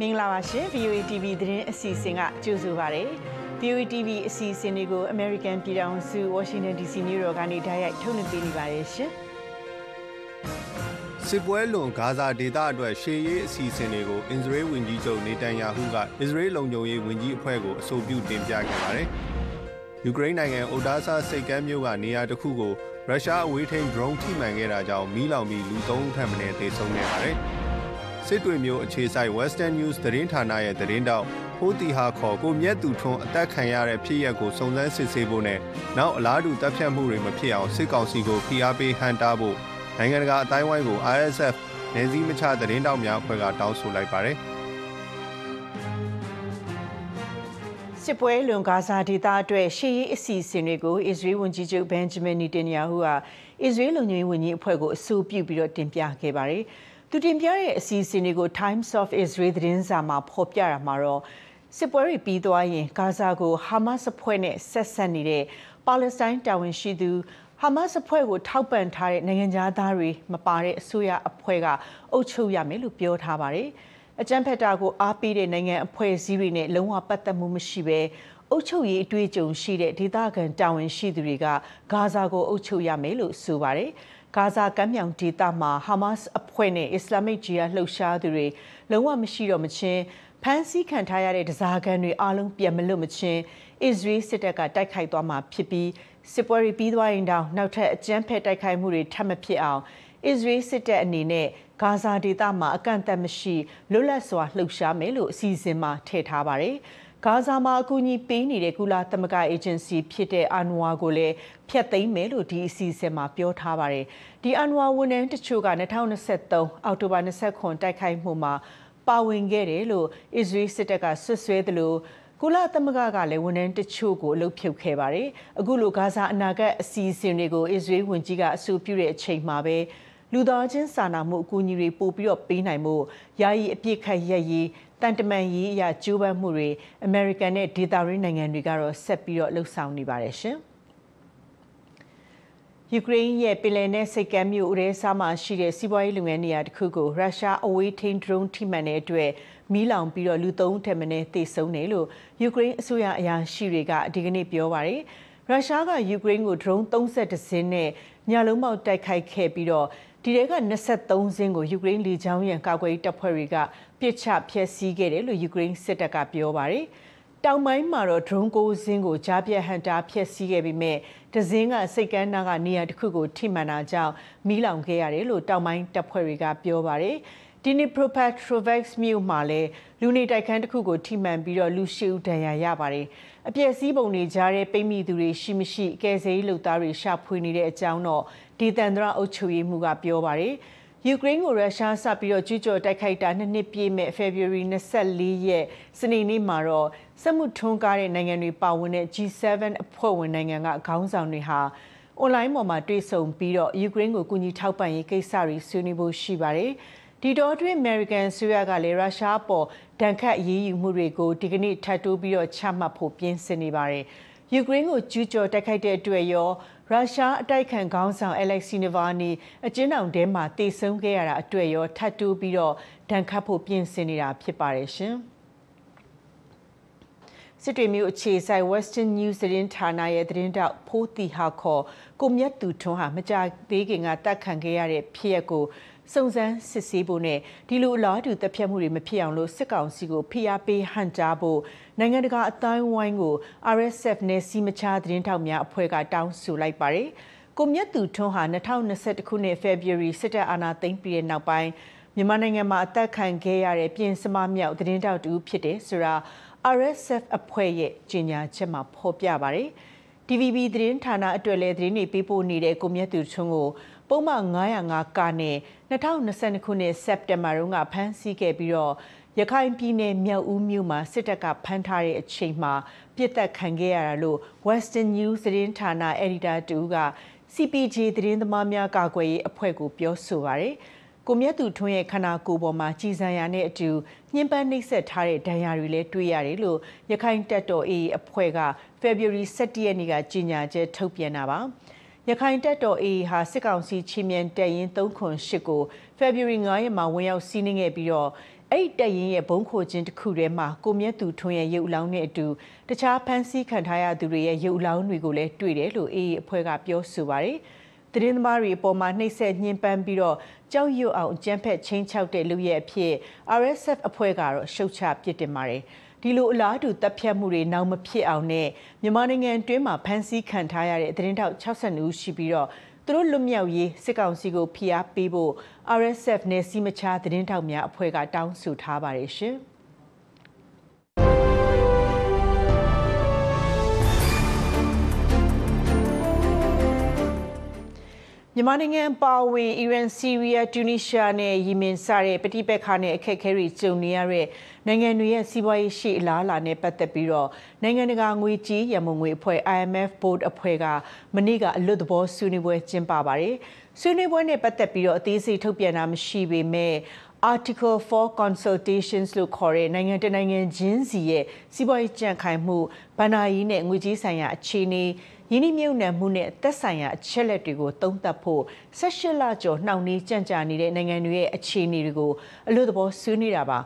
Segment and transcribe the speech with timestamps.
[0.00, 3.04] မင်္ဂလာပါရှင် VOA TV သတင်းအစီအစဉ်ကကြိုဆိုပါရစေ
[3.60, 9.10] VOA TV အစီအစဉ်တွေကို American ပြည်ထောင်စု Washington DC မြို့တော်ကနေတိုက်ရိုက်ထုတ်လွှင့်ပေးနေပါတယ်ရှင်
[11.26, 19.06] စစ်ပွဲလွန်ဂါဇာဒေသအတွက်ရှေးရေးအစီအစဉ်တွေကိုအစ္စရေးဝန်ကြီးချုပ်နေတန်ယာဟုကအစ္စရေးလုံခြုံရေးဝန်ကြီးအဖွဲ့ကိုအဆိုပြုတင်ပြခဲ့ပါတယ်။
[20.04, 22.72] ယူကရိန်းနိုင်ငံအိုဒါဆာစိတ်ကမ်းမြို့ကနေရာတစ်ခုကို
[23.08, 27.36] ရုရှားအဝေးထိန်း drone ထိမှန်ခဲ့တာကြောင့်မီးလောင်ပြီးလူ၃ဦးထပ်မံသေဆုံးခဲ့ပါတယ်။
[28.32, 31.26] စစ်တွေမျိုးအခြေစိုက် Western News သတင်းဌာနရဲ့သတင်းတောက်
[31.56, 35.58] ဖိုးတီဟာခေါ်ကိုမြတ်သူထွန်းအသက်ခံရတဲ့ဖြစ်ရပ်ကိုစုံစမ်းစစ်ဆေးဖို့နဲ့
[35.98, 39.56] နောက်အလားတူတပ်ဖြတ်မှုတွေမဖြစ်အောင်စစ်ကောင်စီကိုဖိအားပေးဟန်တာဖို့
[39.98, 41.54] နိုင်ငံတကာအတိုင်းဝိုင်းကို ISF
[41.94, 44.36] နေစည်းမချသတင်းတောက်များအဖွဲ့ကတောင်းဆိုလိုက်ပါတယ်
[48.02, 53.08] စစ်ပွဲလွန်ဂါဇာဒေသအတွက်ရှေ့ရေးအစီအစဉ်တွေကိုအစ္စရေးဝန်ကြီးချုပ်ဘန်ဂျမင်နီတင်ယာဟူက
[53.64, 56.64] အစ္စရေးလုံခြုံရေးဝန်ကြီးအဖွဲ့ကိုအဆိုပြုပြီးတော့တင်ပြခဲ့ပါတယ်။
[57.12, 61.22] သူတင်ပြတဲ့အစီအစဉ်တွေကို Times of Israel သတင်းစာမှာဖော်ပြတာမှာတော့
[61.76, 65.44] စစ်ပွဲတွေပြီးသွားရင်ဂါဇာကိုဟာမတ်စ်အဖွဲ့နဲ့ဆက်ဆက်နေတဲ့
[65.86, 67.10] ပါလက်စတိုင်းတာဝန်ရှိသူ
[67.60, 71.66] ဟာမတ်စ်အဖွဲ့ကိုထောက်ပံ့ထားတဲ့နိုင်ငံသားတွေမပါတဲ့အစိုးရအဖွဲ့က
[72.12, 73.68] အုပ်ချုပ်ရမယ်လို့ပြောထားပါတယ်။
[74.20, 78.00] အကြံဖက်တာကိုအားပေးတဲ့နိုင်ငံအဖွဲ့အစည်းတွေနဲ့လုံးဝပတ်သက်မှုမရှိဘဲ
[78.50, 81.46] အုပ်ချုပ်ရေးအတွေ့အကြုံရှိတဲ့ဒေသခံတာဝန်ရှိသူတွေက
[81.92, 83.90] ဂါဇာကိုအုပ်ချုပ်ရမယ်လို့ဆိုပါတယ်။
[84.36, 88.46] ဂါဇာကမ်းမြောင်ဒေသမှာဟာမတ်စ်အဖွဲ့နဲ့အစ္စလာမစ်ဂျီယာလှုပ်ရှားသူတွေ
[88.90, 90.02] လုံးဝမရှိတော့မချင်း
[90.42, 93.40] ဖမ်းဆီးခံထားရတဲ့ဒဇာကန်တွေအားလုံးပြန်မလွတ်မချင်း
[93.84, 95.88] အစ္စရေးစစ်တပ်ကတိုက်ခိုက်သွားမှာဖြစ်ပြီး
[96.32, 99.80] စစ်ပွဲတွေပြီးသွားရင်တောင်နောက်ထပ်အကြမ်းဖက်တိုက်ခိုက်မှုတွေထပ်မဖြစ်အောင်
[100.26, 101.46] အစ္စရေးစစ်တပ်အနေနဲ့
[101.82, 103.56] ဂါဇာဒေသမှာအကန့်အသတ်မရှိ
[103.92, 106.76] လွတ်လပ်စွာလှုပ်ရှားမယ်လို့အစီအစဉ်မှာထည့်ထားပါတယ်။
[107.26, 111.34] ဂါဇာမှာအကူအညီပေးနေတဲ့ကုလသမဂ္ဂအေဂျင်စီဖြစ်တဲ့အန်ဝါကိုလည်း
[111.68, 114.04] ဖျက်သိမ်းမယ်လို့ဒီအစီအစဉ်မှာပြောထားပါတယ်။
[114.42, 118.54] ဒီအန်ဝါဝန်ထမ်းတချို့က2023အောက်တိုဘာ29တိုက်ခိုက်မှုမှာ
[119.08, 121.92] ပါဝင်ခဲ့တယ်လို့အစ္စရေးစစ်တပ်ကဆွဆွဲသလို
[122.40, 125.28] ကုလသမဂ္ဂကလည်းဝန်ထမ်းတချို့ကိုအလုပ်ဖြုတ်ခဲ့ပါတယ်။
[125.60, 129.76] အခုလိုဂါဇာအနာဂတ်အစီအစဉ်တွေကိုအစ္စရေးဝန်ကြီးကအဆိုပြုတဲ့အချိန်မှာပဲ
[130.32, 132.96] လူသားချင်းစာနာမှုအကူအညီတွေပို့ပြီးတော့ပေးနိုင်မှု
[133.40, 134.66] ယာယီအပြစ်ခတ်ရက်ရေး
[135.02, 136.68] တန်တမန်ရေးအရာကြိုးပမ်းမှုတွေ
[137.04, 140.56] အမေရိကန်နဲ့ဒေသရင်းနိုင်ငံတွေကတော့ဆက်ပြီးတော့လှုပ်ဆောင်နေပါတယ်ရှင်
[142.94, 149.30] ယူကရိန်းရဲ့ပင်လယ်နက်စိတ်ကမ်းမြို့ဥရဲစားမှာရှိတဲ့စီးပွားရေးလုပ်ငန်းနေရာတစ်ခုကိုရုရှားအဝေးထိန်း drone ထိမှန်တဲ့အတွက်
[149.72, 152.06] မီးလောင်ပြီးတော့လူ၃ထက်မနည်းသေဆုံးတယ်လို့
[152.42, 155.00] ယူကရိန်းအစိုးရအရာရှိတွေကဒီကနေ့ပြောပါတယ်
[155.48, 157.88] ရုရှားကယူကရိန်းကို drone 32စင်းနဲ့
[158.30, 159.86] ညလုံးပေါက်တိုက်ခိုက်ခဲ့ပြီးတော့
[160.24, 160.54] ဒီတဲက
[160.96, 163.56] 23စင်းကိုယူကရိန်းလေကြောင်းရန်ကာကွယ်တပ်ဖွဲ့တွေက
[164.00, 166.84] ပစ်ချဖျက်ဆီးခဲ့တယ်လို့ယူကရိန်းစစ်တပ်ကပြောပါတယ်။
[167.44, 170.94] တောင်ပိုင်းမှာတော့ drone ကိုစင်းကိုကြားပြတ်ဟန်တာဖျက်ဆီးခဲ့ပြီးမြဲ
[171.32, 174.12] ဒဇင်းကစိတ်ကမ်းနာကနေရာတစ်ခုကိုထိမှန်တာကြောင့်
[174.48, 177.16] မီးလောင်ခဲ့ရတယ်လို့တောင်ပိုင်းတပ်ဖွဲ့တွေကပြောပါတယ်။
[177.64, 179.68] ဒီနေ့ Propetrovac မြို့မှာလည်း
[180.00, 183.06] လူနေတိုက်ခန်းတစ်ခုကိုထိမှန်ပြီးတော့လူရှိဦးဒဏ်ရာရပါတယ်။
[183.48, 188.22] အပြည့်စည်းပုံတွေကြားတဲ့ပိတ်မိသူတွေရှိမရှိကယ်ဆယ်ရေးလုပ်သားတွေရှာဖွေနေတဲ့အကြောင်းတော့
[188.60, 190.54] ဒီတန်တရာအုပ်ချုပ်ရေးမှူးကပြောပါတယ်။
[191.06, 194.62] ယူကရိန်းကိုရုရှားစပြီးတော့ကျူးကျော်တိုက်ခိုက်တာနှစ်နှစ်ပြည့်မဲ့ February
[195.04, 195.64] 24ရက်
[195.98, 196.88] စနေနေ့မှာတော့
[197.22, 201.60] စက်မှုထွန်းကားတဲ့နိုင်ငံတွေပါဝင်တဲ့ G7 အဖွဲ့ဝင်နိုင်ငံကခေါင်းဆောင်တွေဟာ
[202.18, 206.72] အွန်လိုင်းပေါ်မှာတွေ့ဆုံပြီးတော့ယူကရိန်းကိုကူညီထောက်ပံ့ရေးကိစ္စတွေဆွေးနွေးဖို့ရှိပါတယ်။
[207.22, 209.66] ဒီတော့အတွင်း American ဆွေးရကလည်းရုရှားပေါ်
[210.00, 214.04] ဒဏ်ခတ်အရေးယူမှုတွေကိုဒီကနေ့ထပ်တိုးပြီးတော့ချမှတ်ဖို့ပြင်ဆင်နေပါတယ်။
[214.54, 216.48] ယူကရိန်းကိုကျူးကျော်တိုက်ခိုက်တဲ့အတွက်ရော
[216.92, 219.30] ရုရှားအတိုက်ခံခေါင်းဆောင်အလက်ဆီနီဗာနီ
[219.66, 222.74] အကျဉ်းထောင်ထဲမှာတေဆုံးခဲ့ရတာအတွေ့ရောထပ်တိုးပြီးတော့
[223.10, 225.14] ဒဏ်ခတ်ဖို့ပြင်ဆင်နေတာဖြစ်ပါတယ်ရှင်
[227.62, 231.82] စစ်တွေမျိုးအခြေဆိုင် Western News သတင်းဌာနရဲ့သတင်းတောက်ဖိုးတီဟာခေါ်
[232.20, 233.34] ကိုမြတ်သူထွန်းဟာမကြ
[233.70, 235.64] သေးခင်ကတတ်ခံခဲ့ရတဲ့ဖြစ်ရပ်ကို
[236.12, 237.38] စုံစမ်းစစ်ဆေးဖို့နဲ့
[237.68, 241.60] ဒီလိုအလားတူတပ်ဖြတ်မှုတွေမဖြစ်အောင်လို့စစ်ကောင်စီကိုဖိအားပေးဟန်ကြားဖို့
[241.98, 243.34] နိုင်ငံတကာအတိုင်းဝိုင်းကို
[243.76, 247.08] RSF နဲ့စီမချသတင်းထောက်များအဖွဲ့ကတောင်းဆိုလိုက်ပါတယ်။
[247.58, 251.70] ကိုမြတ်သူထွန်းဟာ2021ခုနှစ် February စစ်တပ်အာဏာသိမ်းပြီးတဲ့နောက်ပိုင်း
[252.16, 256.14] မြန်မာနိုင်ငံမှာအသက်ခံခဲ့ရတဲ့ပြင်စမမြောက်သတင်းတောက်တူဖြစ်တယ်ဆိုတာ
[256.76, 259.68] RSF အဖွဲ့ရဲ့ကြေညာချက်မှာဖော်ပြပါတယ်။
[260.26, 263.68] TVB သတင်းဌာနအတွက်လည်းသတင်းတွေပေးပို့နေတဲ့ကိုမြတ်သူထွန်းကို
[264.12, 264.44] ပုံမှန်
[264.80, 265.56] 905ကနဲ့
[265.90, 268.94] 2022ခုနှစ်စက်တင်ဘာတုန်းကဖမ်းဆီးခဲ့ပြီးတော့
[269.38, 272.74] ရခိုင်ပြည်နယ်မြောက်ဦးမြို့မှာစစ်တပ်ကဖမ်းထားတဲ့အချိန်မှာ
[273.16, 276.96] ပြစ်တက်ခံခဲ့ရတာလို့ Western News သတင်းဌာနအယ်ဒီတာတူက
[277.54, 280.74] CPJ သတင်းသမားများကာကွယ်ရေးအဖွဲ့ကိုပြောဆိုပါရယ်
[281.26, 283.90] ကိုမြတ်သူထွန်းရဲ့ခန္ဓာကိုယ်ပေါ်မှာကြည်စံရနဲ့အတူ
[284.34, 286.78] ညှဉ်းပန်းနှိပ်စက်ထားတဲ့ဒဏ်ရာတွေလည်းတွေ့ရတယ်လို့
[287.10, 288.60] ရခိုင်တပ်တော် AA အဖွဲ့က
[289.00, 291.60] February 17ရက်နေ့ကကြေညာချက်ထုတ်ပြန်တာပါ။
[292.28, 295.82] ရခိုင်တပ်တော် AA ဟာစစ်ကောင်စီချီမြန်တပ်ရင်း308ကို
[296.18, 298.30] February 9ရက်မှာဝင်ရောက်စီးနင်းခဲ့ပြီးတော့
[298.70, 302.46] အဲ့ဒီတပ်ရင်းရဲ့ဘုံခိုခြင်းတစ်ခုထဲမှာကိုမြတ်သူထွန်းရဲ့ရုပ်အလောင်းနဲ့အတူ
[302.88, 307.56] တခြားဖမ်းဆီးခံထားရသူတွေရဲ့ရုပ်အလောင်းတွေကိုလည်းတွေ့တယ်လို့အေးအဖွဲ့ကပြောဆိုပါတယ်။
[308.12, 310.36] သတင်းသမားတွေအပေါ်မှာနှိပ်စက်ညှဉ်းပန်းပြီးတော့
[310.72, 313.12] ကြောက်ရွံ့အောင်ကြမ်းဖက်ချင်းချောက်တဲ့လူရဲ့အဖြစ်
[313.60, 315.82] RSF အဖွဲ့ကတော့ရှုတ်ချပစ်တင်ပါတယ်။
[316.22, 318.68] ဒီလိုအလားတူတပ်ဖြတ်မှုတွေနောက်မဖြစ်အောင်နဲ့
[319.02, 322.68] မြန်မာနိုင်ငံတွင်းမှာဖမ်းဆီးခံထားရတဲ့သတင်းထောက်62ဦးရှိပြီးတော့
[323.06, 325.52] သူတို့လွတ်မြောက်ရေးစစ်ကောင်စီကိုဖိအားပေးဖို့
[325.98, 329.56] RSF နဲ့စီမချာသတင်းထောက်များအဖွဲ့ကတောင်းဆိုထားပါတယ်ရှင်။
[338.60, 344.46] မြန်မာနိုင်ငံပါဝင်အီရန်ဆီးရီးယားတူနီးရှားနဲ့ယီမင်စတဲ့ပဋိပက္ခနဲ့အခက်အခဲတွေကြုံနေရတဲ့
[344.86, 347.48] နိုင်ငံတွေရဲ့စီးပွားရေးရှေ့အလားအလာနဲ့ပတ်သက်ပြီးတော့
[347.82, 350.86] နိုင်ငံတကာငွေကြေးရန်ပုံငွေအဖွဲ့ IMF Board အဖွဲ့က
[351.34, 353.54] မနေ့ကအလွတ်သဘောဆွေးနွေးပွဲကျင်းပပါတယ်။
[354.00, 356.94] ဆွေးနွေးပွဲနဲ့ပတ်သက်ပြီးတော့အသေးစိတ်ထုတ်ပြန်တာမရှိပေမဲ့
[357.52, 362.78] Article 4 consultations လို့ခေါ်တဲ့နိုင်ငံတနိုင်ငံချင်းစီရဲ့စီးပွားရေးကြံ့ခိုင်မှု
[363.18, 365.04] ဗဏ္ဍာရေးနဲ့ငွေကြေးဆိုင်ရာအခြေအနေ
[365.52, 368.62] ယင်းနှမြုပ်နှံမှုနဲ့သက်ဆိုင်ရာအချက်လက်တွေကိုသုံးသပ်ဖို့
[368.98, 372.32] 18လကျော်နှောင့်နှေးကြန့်ကြာနေတဲ့နိုင်ငံတွေရဲ့အခြေအနေတွေကို
[372.68, 373.78] အလို့သဘောဆွေးနွေးတာပါ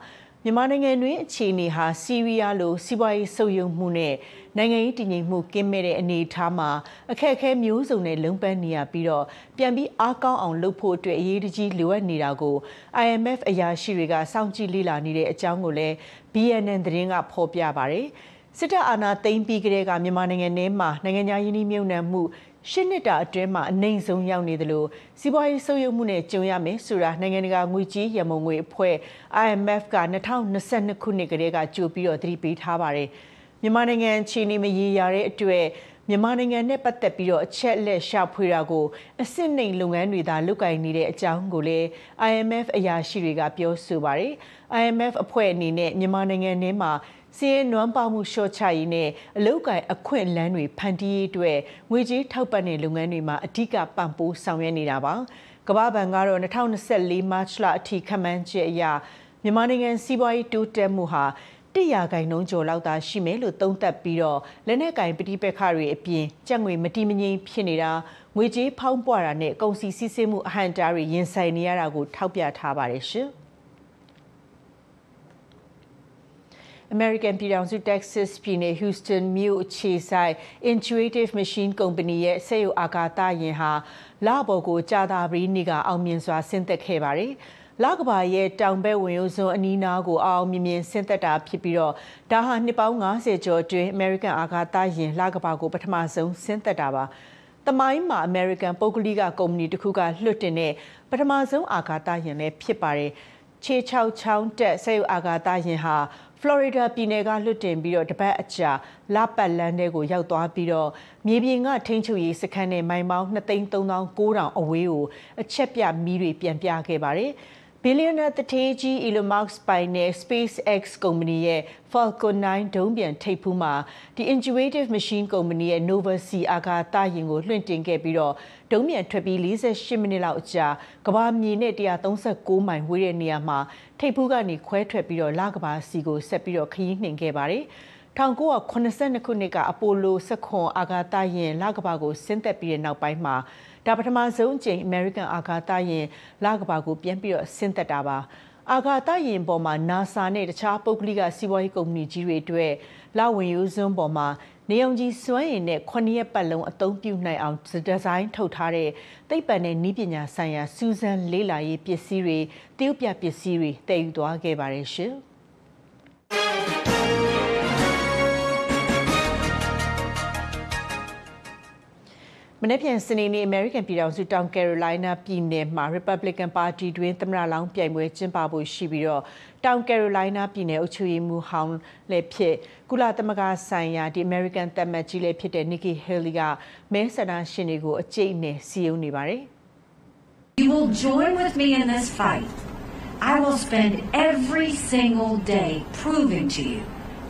[0.46, 4.14] မြန်မာနိုင်ငံတွင်အခြေအနေဟာစီးရီးယားလိုစီးပွားရေးဆုပ်ယုပ်မှုနဲ့
[4.56, 6.70] နိုင်ငံရေးတည်ငြိမ်မှုကင်းမဲ့တဲ့အနေအထားမှာ
[7.12, 9.24] အခက်အခဲမျိုးစုံနဲ့လုံပန်းနေရပြီးတော့
[9.56, 12.56] ပြန်ပြီးအားကောင်းအောင်လုပ်ဖို့အတွက်အရေးတကြီးလိုအပ်နေတာကို
[13.04, 15.94] IMF အရာရှိတွေကစောင့်ကြည့်လေ့လာနေတဲ့အကြောင်းကိုလည်း
[16.32, 18.06] BNN သတင်းကဖော်ပြပါတယ်။
[18.58, 22.22] စစ်တပ်အာဏာသိမ်းပြီးကတည်းကမြန်မာနိုင်ငံထဲမှာနိုင်ငံခြားယင်းနှမြုပ်နှံမှု
[22.70, 24.84] ရှစ်နှစ်တာအတွင်းမှာအနိုင်ဆုံးရောက်နေသလို
[25.20, 28.94] စီးပွားရေးဆုပ်ယုပ်မှုနဲ့ကြုံရမယ်ဆိုတာနိုင်ငံတကာငွေကြေးရမုံငွေအဖွဲ့
[29.44, 29.96] IMF က
[30.52, 33.08] 2022ခုနှစ်ကတည်းကကြိုပြီးတော့သတိပေးထားပါတယ်
[33.62, 35.64] မြန်မာနိုင်ငံအခြေအနေမရေရာတဲ့အတွက်
[36.08, 38.84] မြန်မာနိုင်ငံနဲ့ပတ်သက်ပြီးတော့အချက်လက်ရှာဖွေတာကို
[39.22, 41.86] အစစ်နှိမ်လုပ်ငန်းတွေသာလုပ်ကိုင်နေတဲ့အကြောင်းကိုလည်း
[42.30, 44.32] IMF အရာရှိတွေကပြောဆိုပါတယ်
[44.80, 46.92] IMF အဖွဲ့အနေနဲ့မြန်မာနိုင်ငံထဲမှာ
[47.36, 49.08] စီးရဲနွမ်းပေါမှုလျှော့ချရေးနဲ့
[49.38, 51.58] အလုတ်ကင်အခွင့်အလန်းတွေဖန်တီးရေးအတွက်
[51.90, 55.14] ငွေကြေးထောက်ပံ့တဲ့လုပ်ငန်းတွေမှာအဓိကပံ့ပိုးဆောင်ရွက်နေတာပါ
[55.68, 58.82] ကမ္ဘာဘဏ်ကတော့2024မတ်လအထိခန့်မှန်းချက်အရ
[59.42, 61.24] မြန်မာနိုင်ငံစီးပွားရေးတိုးတက်မှုဟာ
[61.74, 67.92] တရာဂိုင်နှုန်းကျော်လောက်သာရှိမယ်လို့သုံးသပ်ပြီးတော့လက်နက်ကင်ပဋိပက္ခတွေအပြင်ကြက်ငွေမတိမငိမ်ဖြစ်နေတာ
[68.36, 73.28] ငွေကြေးဖောင်းပွားတာနဲ့ကုန်စည်စီးဆင်းမှုအဟန့်တားတွေရင်ဆိုင်နေရတာကိုထောက်ပြထားပါတယ်ရှင်။
[76.92, 80.34] American ပြည်ထောင်စု Texas ပြည်နယ် Houston မြို့အခြေစိုက်
[80.72, 83.72] Intuitive Machine Company ရဲ့စက်ရုပ်အာကာသယာဉ်ဟာ
[84.26, 87.32] လပေါ်ကိုကြာသာပတေးနေ့ကအောင်မြင်စွာဆင်းသက်ခဲ့ပါတယ်။
[87.82, 91.94] လကဘာရဲ့တောင်ဘက်ဝင်ရိုးစွန်းအနီးနားကိုအောင်မြင်မြင်ဆင်းသက်တာဖြစ်ပြီးတော့
[92.30, 97.04] ဒါဟာနှစ်ပေါင်း90ကျော်အတွင်း American အာကာသယာဉ်လကဘာကိုပထမဆုံးဆင်းသက်တာပါ။
[97.66, 100.72] တမိုင်းမှာ American ပုဂ္ဂလိကကုမ္ပဏီတစ်ခုကလွှတ်တင်တဲ့
[101.10, 103.12] ပထမဆုံးအာကာသယာဉ်လည်းဖြစ်ပါတယ်။
[103.64, 105.96] ခြေချောက်ချောင်းတက်ဆဲယူအာကာသယာဉ်ဟာ
[106.40, 108.70] ဖလော်ရီဒါပြည်နယ်ကလွတ်တင်ပြီးတော့တပတ်အကြာ
[109.14, 110.88] လပတ်လန်းထဲကိုရောက်သွားပြီးတော့
[111.26, 115.04] မြေပြင်ကထိန်းချုပ်ရေးစခန်းနဲ့မိုင်ပေါင်း2,3900အဝေးကို
[115.40, 117.32] အချက်ပြမီးတွေပြန်ပြခဲ့ပါတယ်။
[117.86, 121.60] ဘီလီယံနာတထေးကြီး Elon Musk ပိုင်တဲ့ SpaceX ကုမ္ပဏီရဲ့
[121.92, 123.74] Falcon 9ဒုံးပျံထိပ်ဖူးမှာ
[124.16, 128.34] ဒီ Intuitive Machine ကုမ္ပဏီရဲ့ Nova C အာကာသယာဉ်ကိုလွှင့်တင်ခဲ့ပြီးတော့
[128.72, 130.68] ဒုံးပျံထွက်ပြီး48မိနစ်လောက်အကြာ
[131.06, 131.72] ကဘာမြေနဲ့
[132.20, 133.58] 139မိုင်ဝေးတဲ့နေရာမှာ
[134.00, 137.64] ထိပ်ဖူးကနေခွဲထွက်ပြီးတော့လကဘာစီကိုဆက်ပြီးတော့ခရီးနှင်ခဲ့ပါတယ်
[138.18, 140.16] 1982ခုနှစ်ကအပိုလို
[140.48, 143.36] 19အာကာသယာဉ်လကဘာကိုဆင်းသက်ပြီးတဲ့နောက်ပိုင်းမှာ
[143.86, 146.06] ဒါပထမဆုံးအကြိမ် American အာကာသယာဉ်
[146.44, 148.18] လကဘာကိုပြန်ပြီးတော့ဆင်းသက်တာပါ
[148.72, 152.72] အာကာသယာဉ်ပေါ်မှာ NASA နဲ့တခြားပုဂ္ဂလိကစီးပွားရေးကုမ္ပဏီကြီးတွေအတွက်
[153.18, 154.28] လဝင်ရိုးစွန်းပေါ်မှာ
[154.70, 157.66] နေအောင်ကြီးစွမ်းရည်နဲ့9ရက်ပတ်လုံးအသုံးပြုနိုင်အောင်ဒီ
[158.04, 158.88] ဇိုင်းထုတ်ထားတဲ့
[159.28, 162.38] သိပ္ပံနဲ့နည်းပညာဆိုင်ရာစူးစမ်းလေ့လာရေးပစ္စည်းတွေ
[162.78, 165.14] တရုတ်ပြပစ္စည်းတွေတည်ယူသွားခဲ့ပါတယ်ရှင်။
[172.70, 179.22] နေ့ပြန်စနေနေ့ American ပြည်ထောင်စုတောင် Carolina ပြည်နယ်မှာ Republican Party တွင်သမ္မတလောင်းပြိုင်ပွဲကျင်းပဖို့ရှိပြီးတော့
[179.64, 181.74] တောင် Carolina ပြည်နယ်အုပ်ချုပ်ရေးမှူးဟောင်း
[182.10, 182.54] လည်းဖြစ်
[182.90, 186.40] ကုလသမဂ္ဂဆိုင်ရာဒီ American သမ္မတ်ကြီးလည်းဖြစ်တဲ့ Nikki Haley က
[186.92, 189.42] မဲဆန္ဒရှင်တွေကိုအကြိတ်နဲ့စီယုံနေပါတယ်
[190.62, 192.48] You will join with me in this fight.
[193.32, 193.92] I will spend
[194.30, 196.82] every single day proving to you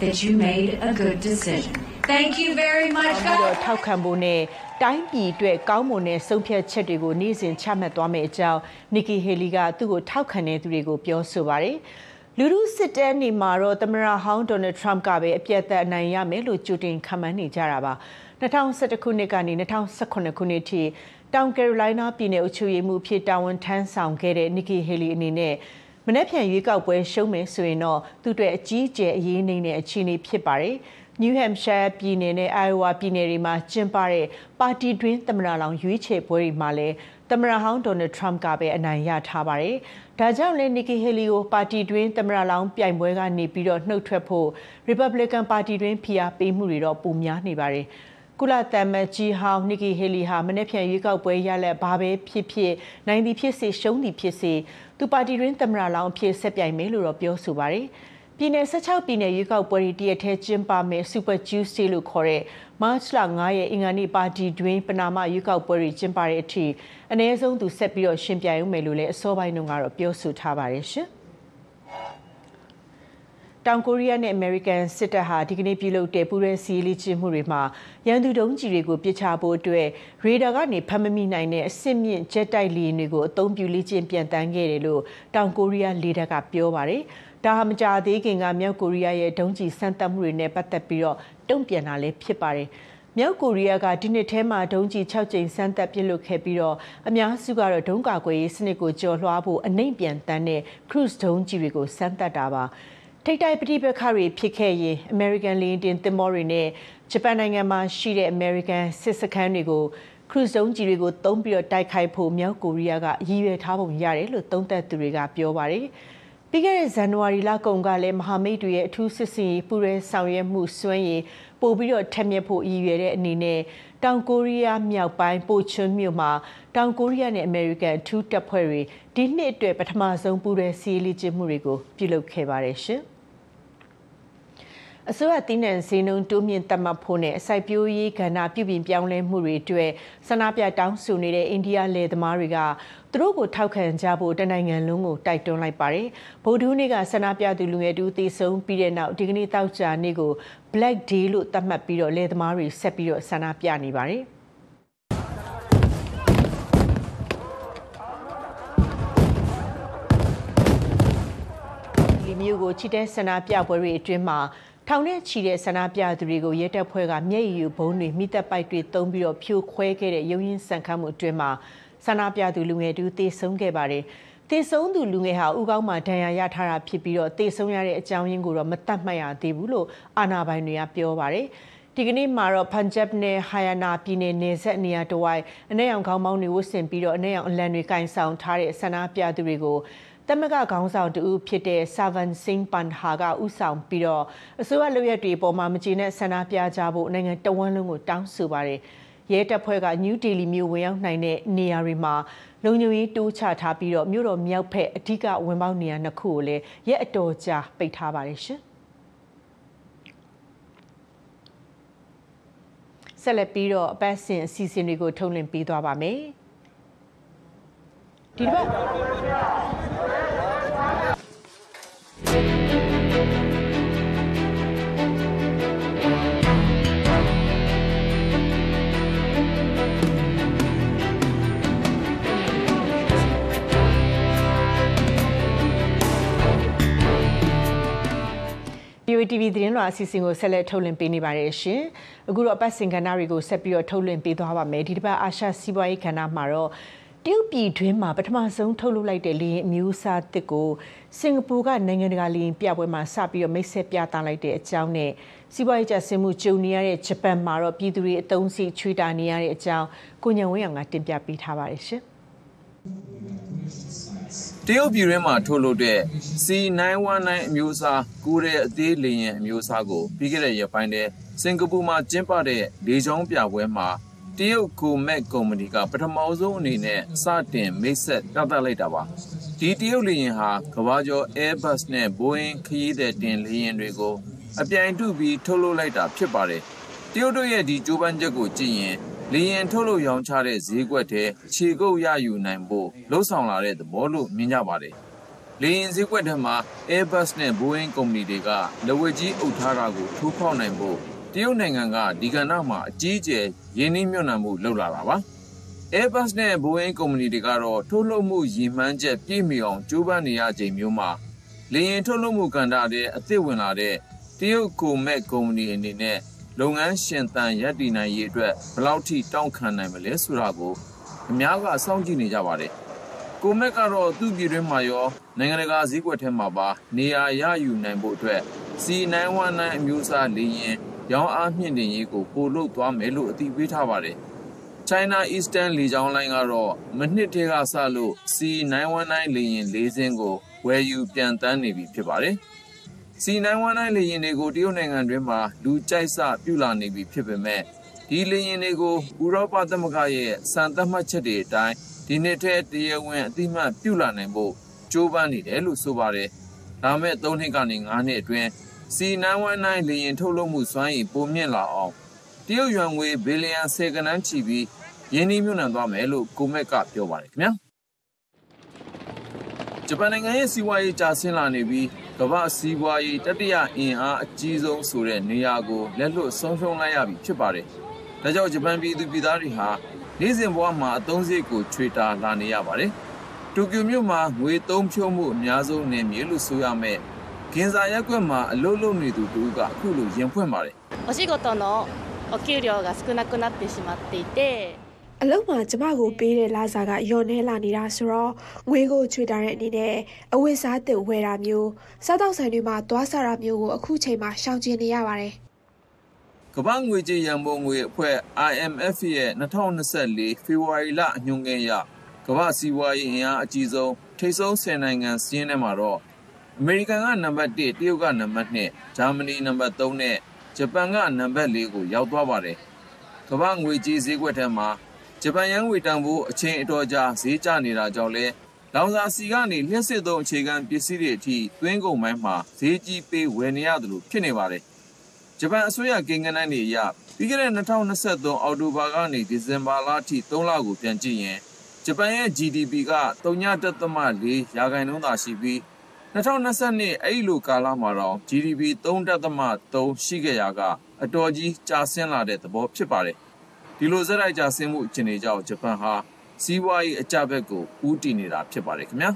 [0.02, 1.83] that you made a good decision.
[2.06, 3.16] Thank you very much.
[3.24, 4.40] ပြီးတော့ထောက်ခံဖို့နဲ့
[4.82, 8.60] တိုင်းပြည်အတွက်ကောင်းမွန်တဲ့ဆုံးဖြတ်ချက်တွေကိုနေ့စဉ်ချမှတ်သွားမယ့်အကြောင်း
[8.94, 11.76] နီကီဟေလီကသူ့ကိုထောက်ခံတဲ့သူတွေကိုပြောဆိုပါတယ်။
[12.38, 17.92] လူလူစစ်တမ်းနေမှာတော့သမရဟောင်းဒေါ်နယ်ထရမ့်ကပဲအပြတ်သက်အနိုင်ရမယ်လို့ကြိုတင်ခန့်မှန်းနေကြတာပါ။
[18.40, 20.82] 2011ခုနှစ်ကနေ2018ခုနှစ်ထိ
[21.34, 25.54] တောင်ကယ်ရိုလိုင်းနားပြည်နယ်အုပ်ချုပ်ရေးမှူးဖြစ်တာဝန်ထမ်းဆောင်ခဲ့တဲ့ Nikki Haley အနေနဲ့
[26.06, 30.76] မနေ့ဖြန်ရွေးကောက်ပွဲရှုံးမယ်ဆိုရင်တော့သူ့အတွက်အကြီးအကျယ်အရေးနှိမ့်တဲ့အခြေအနေဖြစ်ပါတယ်။
[31.22, 34.26] New Hampshire ပြည်နယ်နဲ့ Iowa ပြည်နယ်တွေမှာကျင်းပတဲ့
[34.60, 36.94] ပါတီတွင်းသမ္မတလောင်ရွေးချယ်ပွဲတွေမှာလည်း
[37.30, 39.76] သမ္မတဟောင်းဒေါ်နယ်ထရမ့်ကပဲအနိုင်ရထားပါတယ်။
[40.18, 44.48] ဒါကြောင့်လည်း Nikki Haley ကိုပါတီတွင်းသမ္မတလောင်ပြိုင်ပွဲကနေပြီးတော့နှုတ်ထွက်ဖို့
[44.88, 47.86] Republican ပါတီတွင်းဖိအားပေးမှုတွေတော့ပိုများနေပါတယ်။
[48.40, 52.72] ကုလသမဂ္ဂကြီးဟောင်း Nikki Haley ဟာမနေ့ဖြန်ရွေးကောက်ပွဲရလက်ဘာပဲဖြစ်ဖြစ်
[53.08, 54.52] နိုင်သည်ဖြစ်စေရှုံးသည်ဖြစ်စေ
[54.98, 57.86] သူပါတီတွင်းသမ္မတလောင်အဖြစ်ဆက်ပြိုင်မယ်လို့တော့ပြောဆိုပါတယ်။
[58.38, 62.42] ပြည်내16ပြည်내ရွေးကောက်ပွဲတွေတရက်ထဲကျင်းပမယ် Super Tuesday လို့ခေါ်တဲ့
[62.82, 66.66] March လ9ရက်အင်္ဂါနေ့ပါတီတွင်းပနာမရွေးကောက်ပွဲတွေကျင်းပတဲ့အထိ
[67.12, 71.08] အနည်းဆုံးသူဆက်ပြီးတော့ရှင်ပြိုင်ဦးမယ်လို့လည်းအစောပိုင်းတုန်းကတော့ပြောဆိုထားပါတယ်ရှင်။
[73.66, 77.62] တောင်ကိုရီးယားနဲ့အမေရိကန်စစ်တပ်ဟာဒီကနေ့ပြုလုပ်တဲ့ပူးရဲစီးလေ့ကျင့်မှုတွေမှာ
[78.08, 79.86] ရန်သူဒုံးကျည်တွေကိုပစ်ချဖို့အတွက်
[80.24, 85.02] ရေဒါကနေဖမ်းမမိနိုင်တဲ့အစစ်မြင့်ဂျက်တိုက်လေယာဉ်တွေကိုအသုံးပြုလေ့ကျင့်ပြန်တန်းခဲ့တယ်လို့
[85.34, 87.02] တောင်ကိုရီးယားလေတပ်ကပြောပါတယ်။
[87.44, 91.16] ဒါဟာမကြာသေးခင်ကမြောက်ကိုရီးယားရဲ့ဒုံးကျည်စမ်းသပ်မှုတွေနဲ့ပတ်သက်ပြီးတော့
[91.48, 92.68] တုံ့ပြန်တာလည်းဖြစ်ပါတယ်။
[93.18, 96.76] မြောက်ကိုရီးယားကဒီနှစ်ထဲမှာဒုံးကျည်6ကြိမ်စမ်းသပ်ပစ်လွှတ်ခဲ့ပြီးတော့
[97.08, 100.60] အများစုကတော့ဒုံးကာကွယ်ရေးစနစ်ကိုကျော်လွှားဖို့အနိုင်ပြန်တန်းတဲ့
[100.90, 102.64] cruise ဒုံးကျည်တွေကိုစမ်းသပ်တာပါ။
[103.24, 106.66] ထိတ်တိုက်ပဋိပက္ခတွေဖြစ်ခဲ့ရင် American လေယာဉ်တင်သင်္ဘောတွေနဲ့
[107.10, 109.82] ဂျပန်နိုင်ငံမှာရှိတဲ့ American စစ်စခန်းတွေကို
[110.30, 115.86] ခရုဇုံကြီးတွေကိုသုံးပြီးတော့တိုက်ခိုက်ဖို့မြောက်ကိုရီးယားကရည်ရွယ်ထားပုံရတယ်လို့သုံးသပ်သူတွေကပြောပါတယ်။
[116.56, 121.22] ပြီးခဲ့တဲ့ဇန်နဝါရီလကုန်ကလည်းမဟာမိတ်တွေရဲ့အထူးစစ်စင်ရေးပူရဲဆောင်ရွက်မှုစွမ်းရည်
[121.60, 123.60] ပို့ပြီးတော့ထက်မြက်ဖို့ရည်ရွယ်တဲ့အနေနဲ့
[124.04, 126.30] တောင်ကိုရီးယားမြောက်ပိုင်းပိုချွန်းမြို့မှာ
[126.76, 128.80] တောင်ကိုရီးယားနဲ့အမေရိကန်အထူးတပ်ဖွဲ့တွေ
[129.14, 133.02] ဒီနှစ်အတွက်ပထမဆုံးပူရဲစီးလီကျင်းမှုတွေကိုပြုလုပ်ခဲ့ပါတယ်ရှင်။
[135.10, 139.90] အစိုးရတည်နှံဈေးနှုန်းတိုးမြင့်သတ်မှတ်ဖို့နဲ့အစိုက်ပျိုးရေးကဏ္ဍပြုပြင်ပြောင်းလဲမှုတွေအတွက်
[140.28, 142.58] ဆန္ဒပြတောင်းဆိုနေတဲ့အိန္ဒိယလယ်သမားတွေက
[143.12, 146.06] သူတို့ကိုထောက်ခံကြဖို့တနိုင်ငံလုံးကိုတိုက်တွန်းလိုက်ပါတယ်။
[146.44, 150.32] ဗုဒ္ဓဟူးနေ့ကဆန္ဒပြသူလူငယ်တူသေဆုံးပြီးတဲ့နောက်ဒီကနေ့တောက်ကြနေ့ကို
[150.74, 154.24] Black Day လို့သတ်မှတ်ပြီးတော့လယ်သမားတွေဆက်ပြီးတော့ဆန္ဒပြနေပါတယ်။
[162.44, 164.38] မြို့ကိုချီတဲ့ဆန္ဒပြပွဲတွေအတွင်းမှာ
[164.88, 171.50] ထောင်နဲ့ချီတဲ့ဆန္ဒပြသူတွေကိုရဲတပ်ဖွဲ့ကမျက်ရည်ယူဘုံတွေမိသက်ပိုက်တွေတုံးပြီးတော့ဖြိုခွဲခဲ့တဲ့ရုံရင်းဆန်ခတ်မှုအတွင်းမှာ
[172.04, 174.02] ဆန္ဒပြသူလူငယ်တူတေဆုံးခဲ့ပါတယ်။
[174.50, 179.86] တေဆုံးသူလူငယ်ဟာဥကောင်းမှာဒဏ်ရာရထားတာဖြစ်ပြီးတော့တေဆုံးရတဲ့အကြောင်းရင်းကိုတော့မတတ်မှတ်ရသေးဘူးလို့
[180.18, 181.46] အာဏာပိုင်တွေကပြောပါတယ်။
[181.96, 189.78] ဒီကနေ့မှာတော့ Punjab နဲ့ Haryana ပြည်နယ်နယ်စပ်နေရာတဝိုက်အနက်ရောင်ခေါင်းပေါင်းတွေဝတ်ဆင်ပြီးတော့အနက်ရောင်အလံတွေကင်ဆောင်ထားတဲ့ဆန္ဒပြသူတွေကို
[190.28, 194.24] တမကခေါင်းဆောင်တူဖြစ်တဲ့ Savan Singh Panha ကဥဆောင်ပြီးတော့
[194.60, 198.80] အစိုးရလုပ်ရက်တွေပေါ်မှာမကျေနပ်ဆန္ဒပြကြဖို့နိုင်ငံတဝန်းလုံးကိုတောင်းဆိုပါတယ်။
[199.32, 202.14] ရဲတပ်ဖွဲ့က New Delhi မြို့ဝင်ရောက်နိုင်တဲ့နေရာတွေမှာ
[202.64, 208.60] လုံခြုံရေးတိုးချထားပြီးတော့မြို့တော်မြောက်ဖက်အဓိကဝင်ပေါက်နေရာနှစ်ခုကိုလည်းရဲအတော်ကြာပိတ်ထားပါတယ်ရှင်။
[213.22, 216.18] ဆက်လက်ပြီးတော့အပတ်စဉ်အစီအစဉ်တွေကိုထုတ်လွှင့်ပေးသွားပါမယ်။
[218.36, 218.64] ဒီတစ်
[222.26, 222.44] ပတ်။
[239.24, 241.80] POTV သတင်းလွှာအစီအစဉ်ကိုဆက်လက်ထုတ်လွှင့်ပေးနေပါတယ်ရှင်။
[242.28, 246.70] အခုတော့အပတ်စဉ်ကဏ္ဍတွေကိုဆက်ပြီးတော့ထုတ်လွှင့်ပေးသွားပါမယ်။ဒီတစ်ပတ်အာရှစီးပွားရေးကဏ္ဍမှာတော့
[247.26, 250.70] တရုတ်ပြည်တွင်းမှာပထမဆုံးထုတ်လုပ်လိုက်တဲ့လေယာဉ်အမျိုးအစားတစ်ကို
[251.18, 255.10] စင်ကာပူကနိုင်ငံတကာလေယာဉ်ပြပွဲမှာစပြီးတော့မိတ်ဆက်ပြသလိုက်တဲ့အကြောင်းနဲ့
[255.54, 259.86] စီးပွားရေးကျဆင်းမှုကြုံနေရတဲ့ဂျပန်မှာတော့ပြည်သူတွေအသုံးစီချွေတာနေရတဲ့အကြောင်း
[260.22, 262.02] ကိုညံဝင်းအောင်ကတင်ပြပေးထားပါတယ်ရှင်။
[264.66, 265.98] တရုတ်ပြည်တွင်းမှာထုတ်လုပ်တဲ့
[266.44, 271.02] C919 အမျိုးအစားကူးတဲ့အသေးလေယာဉ်အမျိုးအစားကိုပြီးခဲ့တဲ့ရက်ပိုင်းထဲ
[271.42, 273.88] စင်ကာပူမှာကျင်းပတဲ့လေကြောင်းပြပွဲမှာ
[274.38, 279.02] တရုတ်ကိုမက်ကုမ္ပဏီကပထမဆုံးအနေနဲ့စတင်မိတ်ဆက်ပြသလိုက်တာပါ
[279.58, 284.14] ဒီတရုတ်လေယာဉ်ဟာကမ္ဘာကျော် Airbus နဲ့ Boeing ခရီးသည်တင်လေယာဉ်တွေကို
[284.60, 286.62] အပြိုင်တုပြီးထုတ်လုပ်လိုက်တာဖြစ်ပါတယ်
[287.12, 288.96] တရုတ်တို့ရဲ့ဒီကြိုးပမ်းချက်ကိုကြည့်ရင်
[289.32, 291.24] လေယာဉ်ထုတ်လုပ်ရောင်းချတဲ့ဈေးကွက်ထဲ
[291.54, 294.94] ခြေကုပ်ရယူနိုင်ဖို့လှုံ့ဆော်လာတဲ့သဘောလို့မြင်ကြပါတယ်
[295.62, 296.56] လေယာဉ်ဈေးကွက်ထဲမှာ
[296.90, 298.50] Airbus နဲ့ Boeing ကုမ္ပဏီတွေက
[298.86, 300.98] လက်ဝဲကြီးအုပ်ထားတာကိုထိုးဖောက်နိုင်ဖို့
[301.36, 303.46] တရုတ်နိုင်ငံကဒီကဏ္ဍမှာအကြီးအကျယ်
[303.78, 305.16] ရင်းနှီးမြှုပ်နှံမှုလုပ်လာတာပါ
[305.94, 311.10] Airbus နဲ့ Boeing ကုမ္ပဏီတွေကတော့ထုတ်လုပ်မှုရည်မှန်းချက်ပြည့်မီအောင်ကြိုးပမ်းနေရချိန်မျိုးမှာ
[311.72, 313.94] လေယာဉ်ထုတ်လုပ်မှုကဏ္ဍထဲအသစ်ဝင်လာတဲ့
[314.38, 316.18] တရုတ်ကိုမက်ကုမ္ပဏီအနေနဲ့
[316.60, 320.72] လုပ်ငန်းရှင်သန်ရပ်တည်နိုင်ရေးအတွက်ဘယ်လောက်ထိတောင့်ခံနိုင်မလဲဆိုတာကို
[321.30, 322.72] အများကစောင့်ကြည့်နေကြပါတယ်
[323.42, 325.06] ကိုမက်ကတော့သူ့ပြည်တွင်းမှာရော
[325.38, 328.40] နိုင်ငံတကာဈေးကွက်ထဲမှာပါနေရာရယူနိုင်ဖို့အတွက်
[328.84, 330.78] C919 အမျိုးအစားလေယာဉ်
[331.12, 334.16] ရောင်းအားမြင့်တင်ရေးကိုပို့လို့သွားမယ်လို့အသိပေးထားပါတယ်။
[334.88, 340.34] China Eastern လေကြောင်းလိုင်းကတော့မနှစ်တည်းကစလို့ C919 လေယာဉ်၄စင်းကို
[340.66, 342.34] ဝယ်ယူပြန်တန်းနေပြီဖြစ်ပါတယ်။
[343.22, 347.62] C919 လေယာဉ်တွေကိုတရုတ်နိုင်ငံတွင်းမှာလူကြိုက်စပြုလာနေပြီဖြစ်ပေမဲ့
[348.08, 351.74] ဒီလေယာဉ်တွေကိုဥရောပသမဂ္ဂရဲ့စံသတ်မှတ်ချက်တွေအတိုင်း
[352.06, 354.52] ဒီနှစ်ထဲတရားဝင်အတိမတ်ပြုလာနိုင်ဖို့
[354.92, 356.28] ကြိုးပမ်းနေတယ်လို့ဆိုပါတယ်။
[356.82, 358.48] ဒါမဲ့၃နှစ်ကနေ၅နှစ်အတွင်း
[358.96, 361.92] C919 လေယာဉ်ထုတ်လုပ်မှုစွမ်းရည်ပိုမြင့်လာအောင်
[362.46, 364.66] တရုတ်ယွမ်ငွေဘီလီယံ10ကနန်းချီပြီး
[365.14, 367.50] ယင်းနှိမ့်မြုံနှံသွားမယ်လို့ကိုမက်ကပြောပါတယ်ခင်ဗျာ
[369.88, 371.86] ဂျပန်နိုင်ငံရဲ့စီးပွားရေးကျဆင်းလာနေပြီး
[372.20, 377.66] ကမ္ဘာစီးပွားရေးတတိယအင်အားအကြီးဆုံးဆိုတဲ့နေရာကိုလက်လွတ်ဆုံးရှုံးလိုက်ရပြီဖြစ်ပါတယ်။
[378.22, 379.68] ဒါကြောင့်ဂျပန်ပြည်သူပြည်သားတွေဟာ
[380.20, 382.90] နေ့စဉ်ဘဝမှာအသုံးစရိတ်ကိုချွေတာလာနေရပါတယ်။
[383.54, 386.98] တိုကျိုမြို့မှာငွေသုံးဖြုံးမှုအများဆုံးနေမြေလို့ဆိုရမယ်
[387.53, 390.73] ဂင်ဇာရက်ကွက်မှာအလုပ်လုပ်နေသူတူကအခုလိုရင်ဖွင့်ပါတယ်
[391.09, 391.63] お仕事の
[392.33, 394.39] お給料が少なくなってしまっていて
[395.21, 398.31] အလုံးမှာကျမကိုပေးတဲ့လာစာကယွန်နေလာနေတာဆိုတော့
[398.69, 399.95] ငွေကိုချွေတာတဲ့အနေနဲ့
[400.33, 401.69] အဝတ်စားသစ်ဝယ်တာမျိုး
[402.05, 405.33] စားတောက်ဆိုင်တွေမှာသွားစားတာမျိုးကိုအခုချိန်မှာရှောင်ကျဉ်နေရပါတယ်
[406.55, 408.15] ကမ္ဘာငွေကြေးရန်ပုံငွေအဖွဲ့
[408.51, 409.31] IMF ရဲ့
[409.81, 411.71] 2024ဖေဖော်ဝါရီလအညွှန်းကိန်းအရ
[412.27, 415.99] ကမ္ဘာစီးပွားရေးအင်အားအကြီးဆုံးထိပ်ဆုံး10နိုင်ငံစီးရင်ထဲမှာတော့
[416.60, 420.16] အမေရိကန်ကနံပါတ်1တရုတ်ကနံပါတ်2ဂျာမနီနံပါတ်3နဲ့
[420.56, 422.56] ဂျပန်ကနံပါတ်4ကိုရောက်သွားပါတယ်
[423.28, 424.68] ကမ္ဘာငွေကြေးဈေးကွက်ထဲမှာ
[425.22, 428.26] ဂျပန်ယန်းငွေတန်ဖိုးအချိန်အတော်ကြာဈေးကျနေတာကြောင့်လဲ
[428.74, 434.62] လောင်စာစီကနေလျှက်စစ်သုံးအခြေခံပစ္စည်းတွေအထိသွင်းကုန်ပိုင်းမှာဈေးကြီးပေးဝယ်နေရတယ်လို့ဖြစ်နေပါတယ်
[435.40, 436.76] ဂျပန်အစိုးရကိန်းဂဏန်းတွေအရ
[437.16, 441.38] ပြီးခဲ့တဲ့2023အောက်တိုဘာကနေဒီဇင်ဘာလအထိ3လကိုပြန်ကြည့်ရင်
[441.84, 442.92] ဂျပန်ရဲ့ GDP က
[443.24, 445.60] 3.4ရာခိုင်နှုန်းသာရှိပြီး
[446.14, 450.60] 2022အဲ့ဒီလိုကာလမှာတော့ GDP 3.3ရှိခဲ့ရာက
[451.02, 453.16] အတော်ကြီးကျဆင်းလာတဲ့သဘောဖြစ်ပါတယ်
[453.78, 455.92] ဒီလိုဇက်တိုက်ကျဆင်းမှုအခြေအနေကြောင့်ဂျပန်ဟာ
[456.42, 459.10] စီးပွားရေးအကြဘက်ကိုဦးတည်နေတာဖြစ်ပါတယ်ခင်ဗျာ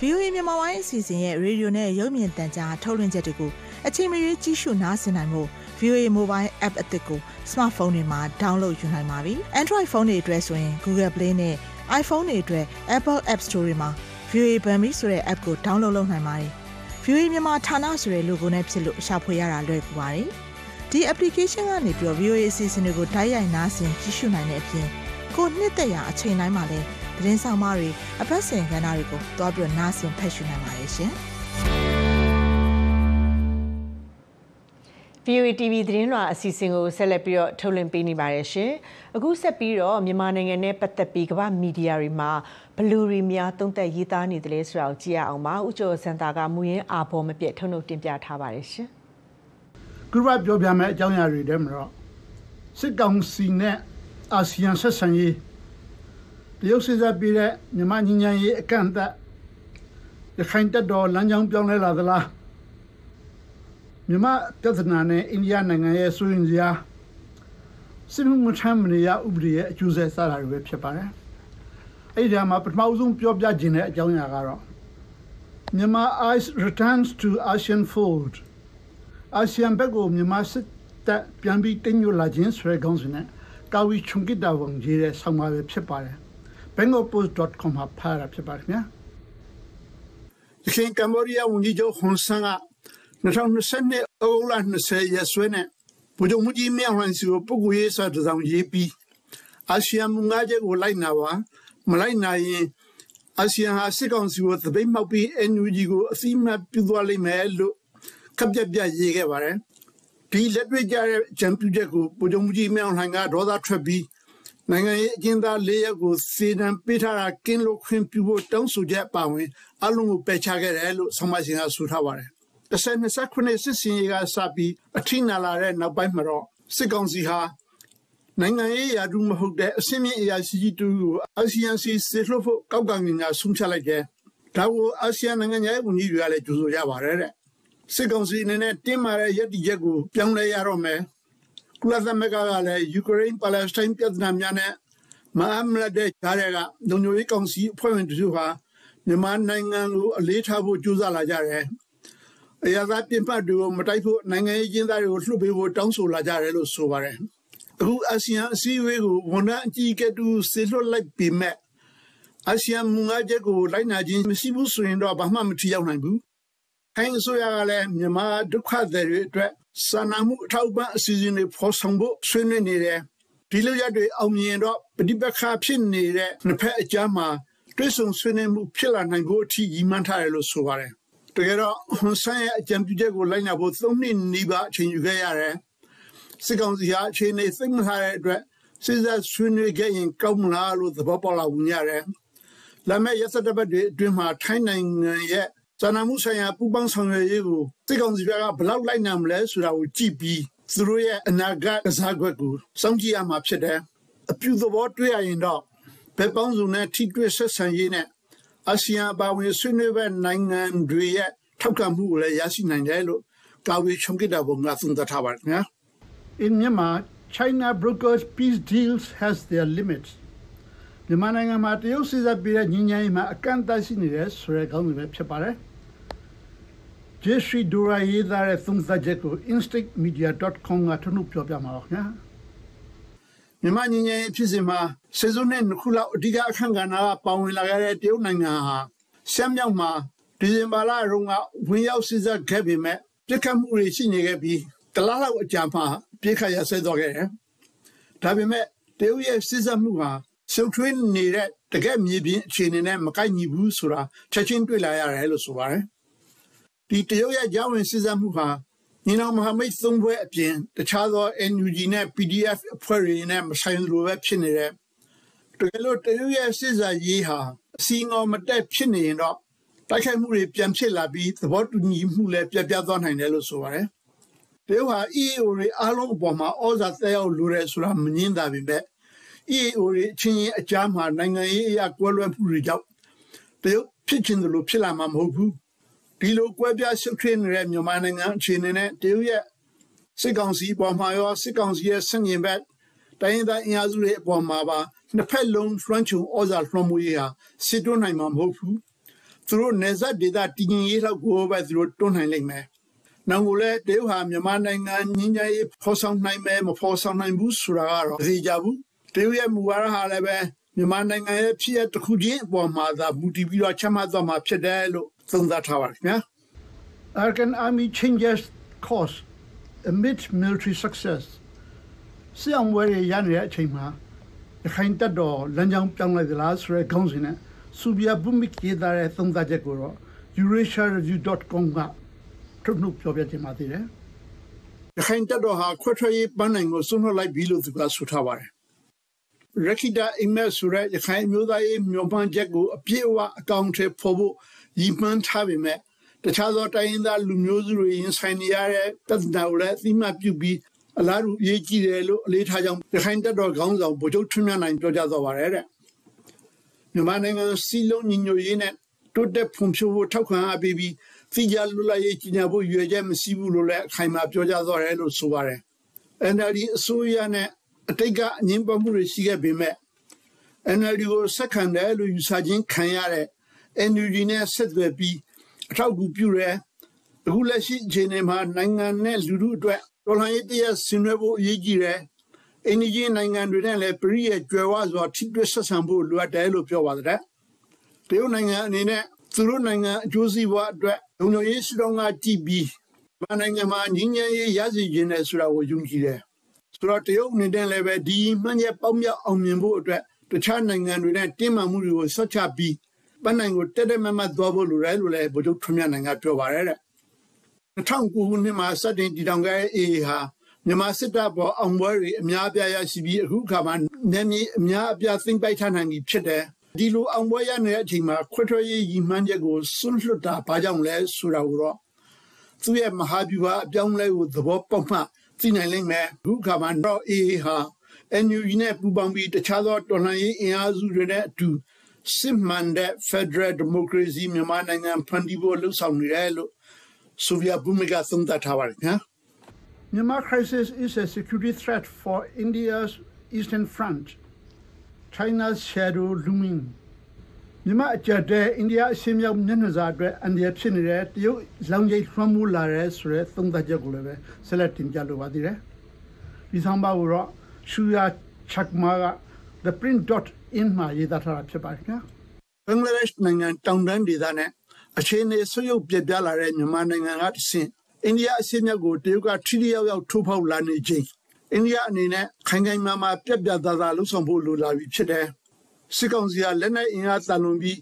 [0.00, 3.50] VOA မြန်မာပိုင်းအစီအစဉ်ရဲ့ရေဒီယိုနဲ့ရုပ်မြင်သံကြားထုတ်လွှင့်ချက်တွေကို
[3.86, 5.42] အချိန်မရွေးကြည့်ရှုနားဆင်နိုင်မှု
[5.78, 11.56] VOA Mobile App အသစ်ကို smartphone တွေမှာ download ယူနိုင်ပါပြီ။ Android ဖုန်းတွေအတွက်ဆိုရင် Google Play နဲ့
[12.00, 12.64] iPhone တွေအတွက်
[12.96, 13.90] Apple App Store တွေမှာ
[14.30, 16.50] VOA Bambi ဆိုတဲ့ app ကို download လုပ်နိုင်ပါတယ်။
[17.04, 20.28] VOA မြန်မာဌာနဆိုတဲ့ logo နဲ့ဖြစ်လို့ရှာဖွေရတာလွယ်ကူပါတယ်။
[20.90, 24.88] ဒီ application ကနေပြီးတော့ VOA အစီအစဉ်တွေကိုတိုက်ရိုက်နားဆင်ကြည့်ရှုနိုင်တဲ့အပြင်
[25.36, 27.88] ကိုနှစ်သက်ရာအချိန်တိုင်းမှာလည်းသတင်းဆောင်မတွေ
[28.20, 31.12] အပတ်စဉ်ကဏ္ဍတွေကိုတွားပြီးတော့နားဆင်ဖတ်ရှုနိုင်ပါတယ်ရှင်။
[35.26, 38.70] VOA TV သတင်းလွှာအစီအစဉ်ကိုဆက်လက်ပြီးတော့ထုတ်လွှင့်ပေးနေပါတယ်ရှင်။
[39.16, 42.30] အခုဆက်ပြီးတော့မြန်မာနိုင်ငံနဲ့ပတ်သက်ပြီးကမ္ဘာမီဒီယာတွေမှာ
[42.76, 48.88] ဘလူရီများသုံးသက်ရေးသားနေတယ်ဆိုတာကိုကြည့်ရအောင်ပါ။ဦးကျော်စံတာကမူရင်းအာဘော်မပြတ်ထုံထုတ်တင်ပြထားပါတယ်ရှင်။
[50.12, 51.90] ခုရပြောပြမယ့်အကြောင်းအရာတွေထဲမှာတော့
[52.78, 53.76] စစ်ကောင်စီနဲ့
[54.34, 55.34] အာဆီယံဆက်ဆံရေး
[56.60, 59.10] တရုတ်စစ်တပ်ပြည်တဲ့မြန်မာညီညာရေးအကန့်အသတ်
[60.38, 62.24] ရခိုင်တပ်တော်လမ်းကြောင်းပြောင်းလဲလာသလား။
[64.12, 66.68] မြန်မာပြဿနာနဲ့အိန္ဒိယနိုင်ငံရဲ့ဆိုရင်စရာ
[68.12, 71.08] စစ်မှုမထမ်းမနေရဥပဒေရဲ့အကျိုးဆက်စတာတွေပဲဖြစ်ပါတယ်။
[72.16, 74.60] အဲ့ဒီမှာပထမဆုံးပြောပြခြင်းတဲ့အကြောင်းအရာကတော့
[75.76, 78.34] မြန်မာ ICE returns to Asian fold
[79.36, 80.64] အာဆီယံဘက်ကိုမြန်မာစစ်
[81.06, 83.26] တပ်ပြန်ပြီးတင်ညွလာခြင်းဆိုတဲ့ခေါင်းစဉ်နဲ့
[83.74, 86.16] ကာဝီချုံကစ်တာဝန်ရေးတဲ့ဆောင်းပါးပဲဖြစ်ပါတယ်။
[86.76, 88.82] bengalpost.com မှာဖတ်ရတာဖြစ်ပါတယ်ခင်ဗျာ။
[90.64, 92.48] ရခိုင်ကမ္ဘောဒီးယားဝန်ကြီးချုပ်ဟွန်ဆန်က
[93.24, 95.66] 2022ဩဂုတ်လ20ရက်စွဲနဲ့
[96.16, 98.90] ဗိုလ်ချုပ်မှုကြီးမြောက်လှန်စီကိုပုဂ္ဂိုလ်ရေးစာတစ်စောင်ရေးပြီး
[99.70, 101.30] အာဆီယံမူငါးချက်ကိုလိုက်နာပါ
[101.90, 102.64] မလိုက်နာရင်
[103.38, 107.74] အာဆီယံဟာစစ်ကောင်စီကိုသပိတ်မှောက်ပြီး NUG ကိုအစီအမတ်ပြုသွားလိမ့်မယ်လို့
[108.38, 109.56] ကပြပြရေးခဲ့ပါတယ်
[110.30, 114.04] ဒီလက်တွေ့ကြတဲ့ဂျမ်ပြူချက်ကိုဗိုလ်ချုပ်မှုကြီးမြောက်လှန်ကဒေါသထွက်ပြီး
[114.70, 119.48] နိုင်ငံရေးအကျဉ်းသား၄ရက်ကိုစေတံပေးထားတာကင်းလို့ခွင့်ပြုဖို့တောင်းဆိုချက်ပါဝင်
[119.84, 122.30] အလုံးကိုပယ်ချခဲ့တယ်လို့ဆောင်းပါရှင်ကဆိုထားပါတယ်
[122.72, 126.44] 2029စစ်စင်ရေးကစပြီးအထိနာလာတဲ့နောက်ပိုင်းမှာတော့
[126.76, 127.40] စစ်ကောင်စီဟာ
[128.40, 134.02] နိုင်ငံရေးရာထူးမဟုတ်တဲ့အစင်းမြင့်အရာရှိကြီးတူကိုအာဆီယံစီစစ်လို့ဖို့ကောက်ကံညာဆုံးဖြတ်လိုက်တယ်။
[134.56, 137.32] ဒါကိုအာဆီယံနိုင်ငံရဲ့ဝန်ကြီးတွေကလည်းကြိုဆိုကြပါတယ်တဲ့။
[137.94, 141.00] စစ်ကောင်စီအနေနဲ့တင်းမာတဲ့ရည်တည်ချက်ကိုပြောင်းလဲရတော့မယ်။
[141.80, 144.72] ကုလသမဂ္ဂကလည်းယူကရိန်းပါလက်စတိုင်းပြည်နယ်များနဲ့
[145.38, 146.58] မဟာမလတဲ့ကြားတွေက
[146.88, 148.46] လုံခြုံရေးကောင်စီအဖွဲ့ဝင်တို့ဟာ
[149.06, 151.64] မြန်မာနိုင်ငံကိုအလေးထားဖို့ကြိုးစားလာကြတယ်။
[152.66, 157.16] အရာသားပြင်ပတွေကိုမတိုက်ဖို့နိုင်ငံရေးကျင်းသားတွေကိုလှုပ်ပေးဖို့တောင်းဆိုလာကြတယ်လို့ဆိုပါတယ်။
[157.80, 161.56] အအခုအာဆီယံအစည်းအဝေးကိုဝန်ထမ်းအကြီးအကဲတူဆေလွတ်လိုက်ပေမဲ့
[162.48, 166.16] အာဆီယံမူငါချက်ကိုလိုက်နာခြင်းမရှိဘူးဆိုရင်တော့ဘာမှမထီရောက်နိုင်ဘူး။
[166.96, 169.50] ခိုင်းဆိုရကလည်းမြန်မာဒုက္ခသည်တွေအတွက်
[169.86, 172.98] စာနာမှုအထောက်အပံ့အစီအစဉ်တွေဖော်ဆောင်ဖို့ဆွေးနွေးနေတယ်။
[173.50, 177.28] ဒီလိုရတဲ့အောင်မြင်တော့ပဋိပက္ခဖြစ်နေတဲ့နှစ်ဖက်အကြားမှာ
[177.76, 180.92] တွဲဆုံဆွေးနွေးမှုဖြစ်လာနိုင်ဖို့အထိရည်မှန်းထားတယ်လို့ဆိုပါတယ်။
[181.36, 185.54] တကယ်တော့ဟွန်ဆန်ရဲ့အကြံပြုချက်ကိုလိုက်နာဖို့၃နှစ်နီးပါးအချိန်ယူခဲ့ရတယ်။
[186.44, 188.40] စစ်ကောင်စီဟာအခြေအနေသိမထားတဲ့အတွက်
[188.84, 192.02] စစ်တပ်ဆွေးနွေးခဲ့ရင်ကောင်းမလားလို့သဘောပေါက်လာဝင်ရတယ်။
[192.88, 195.46] လာမယ့်ရက်စက်တဲ့ဘက်တွေအတွင်းမှာထိုင်းနိုင်ငံရဲ့
[195.80, 200.42] ဇာနာမှုဆိုင်ရာပူပေါင်းဆောင်ရွက်ရေးကိုစစ်ကောင်စီဘက်ကဘယ်လောက်လိုက်နိုင်မလဲဆိုတာကိုကြည့်ပြီး
[200.74, 203.78] သူတို့ရဲ့အနာဂတ်ကစားကွက်ကိုစောင့်ကြည့်ရမှာဖြစ်တယ်။
[204.30, 205.60] အပြုသဘောတွေ့ရရင်တော့
[206.18, 208.06] ဘယ်ပေါင်းစုံနဲ့ထိတွေ့ဆက်ဆံရေးနဲ့
[208.68, 213.20] အာဆီယံပါဝင်ဆွေးနွေးတဲ့နိုင်ငံတွေရဲ့ထောက်ခံမှုကိုလည်းရရှိနိုင်တယ်လို့
[213.68, 215.62] ကာဝေချုံကိတာဘုံကသုံးသပ်ထားပါတယ်ခင်ဗျာ။
[216.44, 216.96] In Myanmar
[217.36, 220.10] China brokers peace deals has their limits
[221.06, 225.54] မြန်မာနိုင်ငံမှာတရုတ်စစ်တပ်ပြည်တဲ့ညီညာရေးမှာအကန့်အသတ်ရှိနေတယ်ဆိုတဲ့ခေါင်းစဉ်ပဲဖြစ်ပါတယ်။
[227.24, 232.04] Jeshri Dora ရေးသားတဲ့သုံးသပ်ချက်ကို instatemedia.com ကထုတ်နှုတ်ပြောပြမှာပါခင်ဗျာ။
[233.64, 234.80] မြန်မာညီညာရေးဖြစ်စဉ်မှာ
[235.18, 238.78] စေစုံနဲ့နှစ်ခုလောက်အဓိကအခန့်ကဏ္ဍကပါဝင်လာခဲ့တဲ့တရုတ်နိုင်ငံဟာ
[239.32, 239.90] ရှမ်းမြောက်မှာ
[240.40, 241.32] ဒီဇင်ဘာလတုန်းက
[241.68, 242.98] ဝင်ရောက်စစ်တပ်ခဲ့ပေမဲ့
[243.28, 244.60] ပြစ်ခတ်မှုတွေရှိနေခဲ့ပြီး
[244.94, 245.80] တလားလောက်အကြာမှ
[246.22, 247.28] ပြစ်ခတ်ရဆဲသွားခဲ့တယ်။
[248.22, 248.64] ဒါပေမဲ့
[248.98, 250.10] တရုတ်ရဲ့စစ်တပ်မှုဟာ
[250.52, 254.00] ရှုပ်ထွေးနေတဲ့တကယ်မြေပြင်အခြေအနေနဲ့မကိုက်ညီဘူးဆိုတာ
[254.32, 255.82] ချက်ချင်းတွေ့လာရတယ်လို့ဆိုပါတယ်။
[256.88, 258.48] ဒီတရုတ်ရဲ့ကြောင်းဝင်စစ်တပ်မှုဟာ
[259.06, 264.70] ညီနောင်မဟာမိတ်သုံးဘွဲအပြင်တခြားသော NUG နဲ့ PDF အဖွဲ့တွေနဲ့မဆိုင်လို့ပဲဖြစ်နေတဲ့
[265.58, 267.38] တကယ်လို့တရုတ်ရဲ့စစ်စားရေးဟာ
[267.78, 269.36] အစီငေါမတက်ဖြစ်နေရင်တော့
[269.88, 273.86] တိုက်ခိုက်မှုတွေပြန်ဖြစ်လာပြီးသဘောတူညီမှုလည်းပြပြသွားနိုင်တယ်လို့ဆိုပါတယ်။
[274.66, 278.82] တရုတ်ဟာ EAO တွေအားလုံးအပေါ်မှာဩဇာသက်ရောက်လိုတယ်ဆိုတာမငင်းတာပေမဲ့
[279.58, 282.84] EAO တွေအချင်းချင်းအကြားမှာနိုင်ငံရေးအရာကွဲလွဲမှုတွေကြောင့်
[283.62, 285.52] တရုတ်ဖြစ်ချင်တယ်လို့ဖြစ်လာမှာမဟုတ်ဘူး
[286.24, 289.42] ဒီလိုကွဲပြားရှုပ်ထွေးနေတဲ့မြန်မာနိုင်ငံအခြေအနေနဲ့တရုတ်ရဲ့
[290.20, 292.60] စစ်ကောင်စီပေါ်မှာရောစစ်ကောင်စီရဲ့ဆန့်ကျင်ဘက်
[293.20, 294.78] တိုင်းရင်းသားအင်အားစုတွေအပေါ်မှာပါ
[295.14, 297.26] နှစ်ဖက်လုံးလွှမ်းခြုံဩဇာလွှမ်းမိုးရေးဟာ
[297.66, 298.76] စစ်တွန်းနိုင်မှာမဟုတ်ဘူး
[299.48, 302.64] သူတို့နေဆက်ဒေတာတည်ငြိမ်ရေးလောက်ကိုပဲသူတို့တွန်းနိုင်လိမ့်မယ်
[303.30, 308.78] နောက်ကိုလည်းတရုတ်ဟာမြန်မာနိုင်ငံငင်းကြရေးဖော်ဆောင်နိုင်မယ်မဖော်ဆောင်နိုင်ဘူးဆိုတာကတော့သိကြဘူး
[309.14, 310.36] တရုတ်ရဲ့မူဝါဒဟာလည်းပဲ
[310.76, 316.18] မြန်မာနိုင်ငံရဲ့ဖြစ်ရတစ်ခုချင်းအပေါ်မှာသာမူတည်ပြီးတော့ချမှတ်သွားမှာဖြစ်တယ်လို့သုံးသပ်ထားပါတယ်ခင်ဗျာ
[317.22, 318.40] Arkan Army changes
[318.86, 319.16] course
[319.90, 321.22] amid military success
[322.38, 323.86] စီအောင်ဝဲရရနေတဲ့အချိန်မှာ
[324.64, 327.36] ရခိုင်တပ်တော်လမ်းကြောင်းပြောင်းလိုက်သလားဆိုတဲ့ခေါင်းစဉ်နဲ့
[327.78, 329.94] စူဘီယာဘူမီကေဒါရဲ့သုံးသပ်ချက်ကိုတော့
[330.40, 331.78] eurasiareview.com က
[332.64, 333.84] ထုတ်နှုတ်ပြောပြခြင်းပါသေးတယ်
[334.96, 338.50] ရခိုင်တပ်တော်ဟာခွဲထွက်ရေးပန်းနိုင်ကိုစွန့်လွှတ်လိုက်ပြီလို့သူကဆိုထားပါတယ်
[339.66, 344.34] ရခိတာအိမ်မက်ဆိုတဲ့ရခိုင်မျိုးသားရေးမျိုးပန်းချက်ကိုအပြည့်အဝအကောင့်ထဲပေါ်ဖို့
[344.80, 345.78] ရည်မှန်းထားပေမဲ့
[346.24, 350.58] တခြားသောတိုင်းရင်းသားလူမျိုးစုတွေရင်ဆိုင်နေရတဲ့ပြဿနာကိုလည်းအသိမှတ်ပြုပြီး
[350.98, 355.64] အလားတူရေးကြည့်တယ်လို့အလေးထားကြောင်းရခိုင်တပ်တော်ခေါင်းဆောင်ဗိုလ်ချုပ်ထွန်းမြတ်နိုင်ပြောကြားသွားပါတယ်တဲ့
[356.94, 358.72] မြန်မာနိုင်ငံစီလုံးညီညွတ်ရေးနဲ့
[359.14, 360.94] တိုးတက်ဖွံ့ဖြိုးဖို့ထောက်ခံအားပေးပြီး
[361.34, 365.60] စီကြလွတ်လပ်ရေးကြီးညာဖို့ရွေချက်မရှိဘူးလို့လည်းအခိုင်အမာပြောကြားသွားတယ်လို့ဆိုပါတယ်
[366.34, 367.48] NLD အစိုးရနဲ့
[367.90, 369.74] အတိတ်ကအငင်းပွားမှုတွေရှိခဲ့ပေမဲ့
[370.78, 373.26] NLD ကိုဆက်ခံတယ်လို့ယူဆခြင်းခံရတဲ့
[373.90, 375.16] NUG နဲ့ဆက်သွယ်ပြီး
[375.70, 376.56] အထောက်အကူပြုတယ်
[377.26, 381.98] အခုလက်ရှိအခြေအနေမှာနိုင်ငံနဲ့လူထုအတွက်တော်လှန်ရေးတရားဆင်နွှဲဖို့အရေးကြီးတယ်
[382.66, 387.20] အင်းကြီးနိုင်ငံတွေနဲ့လည်းပြည်ရဲ့ကြွယ်ဝစွာထိတွေ့ဆက်ဆံဖို့လိုအပ်တယ်လို့ပြောပါတယ်
[388.08, 389.02] တရုတ်နိုင်ငံအနေနဲ့
[389.34, 392.68] သူတို့နိုင်ငံအကျိုးစီးပွားအတွက်လုံခြုံရေးစတော်ကကြည့်ပြီး
[393.22, 396.20] မနိုင်ငံမှာငြင်းငြင်းရေးရရှိခြင်းနဲ့ဆိုတာကိုယုံကြည်တယ်
[396.82, 402.74] ဆိုတော့တရုတ်အနေနဲ့လည်းပဲဒီမှန်ရဲ့ပေါင်းမြောက်အောင်မြင်ဖို့အတွက်တခြားနိုင်ငံတွေနဲ့တင်းမာမှုတွေကိုဆွတ်ချပြီး
[403.22, 406.78] ပန်းနိုင်ကိုတက်တက်မတ်မတ်သွားဖို့လိုတယ်လို့လည်းဗိုလ်ချုပ်ထွန်းမြတ်နိုင်ကပြောပါတယ်တဲ့
[407.76, 410.18] 2009ခုနှစ်မှာစတင်တည်ထောင်ခဲ့တဲ့ AA ဟာ
[410.66, 413.74] မြန်မာစစ်တပ်ပေါ်အောင်ပွဲတွေအများအပြားရရှိပြီးအခုအခါမှာ
[414.12, 416.42] နေမြေအများအပြားသိမ့်ပိုက်ထားနိုင်ပြီဖြစ်တယ်
[416.78, 421.76] ဒီလိုအောင်ပွဲရနေတဲ့အချိန်မှာခွဲထွက်ရေးရည်မှန်းချက်ကိုစွန့်လွတ်တာဘာကြောင့်လဲဆိုတာကိုတော့
[422.62, 424.98] သူ့ရဲ့မဟာဗျူဟာအပြောင်းလဲကိုသဘောပေါက်မှ
[425.41, 427.57] သိနိုင်လိမ့်မယ်အခုအခါမှာတော့ AA ဟာ
[428.25, 431.49] NUG နဲ့ပူးပေါင်းပြီးတခြားသောတော်လှန်ရေးအင်အားစုတွေနဲ့အတူ
[432.17, 436.51] စစ်မှန်တဲ့ Federal Democracy မြန်မာနိုင်ငံဖန်တီးဖို့လှုံ့ဆော်နေတယ်လို့
[437.25, 438.95] ဆိုဗီယက်ဘူမီကသုံးသပ်ထားပါတယ်ခင်ဗျာ
[439.93, 442.91] Myanmar crisis is a security threat for India's
[443.37, 444.05] eastern front
[445.15, 446.59] China's shadow looming
[447.66, 454.14] မြန်မာအကြတဲ့အိန္ဒိယအရှေ့မြောက်မျက်နှာစာအတွက်အန္တရာယ်ဖြစ်နေတဲ့တရုတ်လောင်ကြီးလွှမ်းမိုးလာတဲ့ဆိုတဲ့သုံးသပ်ချက်ကိုလည်းပဲ
[454.46, 455.56] ဆက်လက်တင်ပြလိုပါသေးတယ်
[456.50, 457.28] ဒီဆောင်ပါကိုတော့
[457.70, 458.04] ရှူယာ
[458.50, 459.04] ချက်မာက
[459.64, 461.98] the print.in မှာရေးသားထားတာဖြစ်ပါတယ်ခင်ဗျာ
[462.66, 464.50] ဘင်္ဂလားဒေ့ရှ်နိုင်ငံတောင်တန်းဒေသနဲ့
[464.98, 467.68] အခြေအနေဆွေးရုပ်ပြပြလာတဲ့မြန်မာနိုင်ငံကတဆင့်
[468.04, 471.04] အိန္ဒိယအရှေ့မြောက်ကိုတရုတ်ကထိထိရောက်ရောက်ထိုးဖောက်လာနေခြင်း
[471.52, 475.26] အိန္ဒိယအနေနဲ့ခိုင်ခိုင်မာမာပြက်ပြသားသားလှုပ်ဆောင်ဖို့လိုလာပြီဖြစ်တယ်
[475.96, 477.78] စစ်ကောင်စီကလက်နက်အင်အားတန်လွန်ပြီး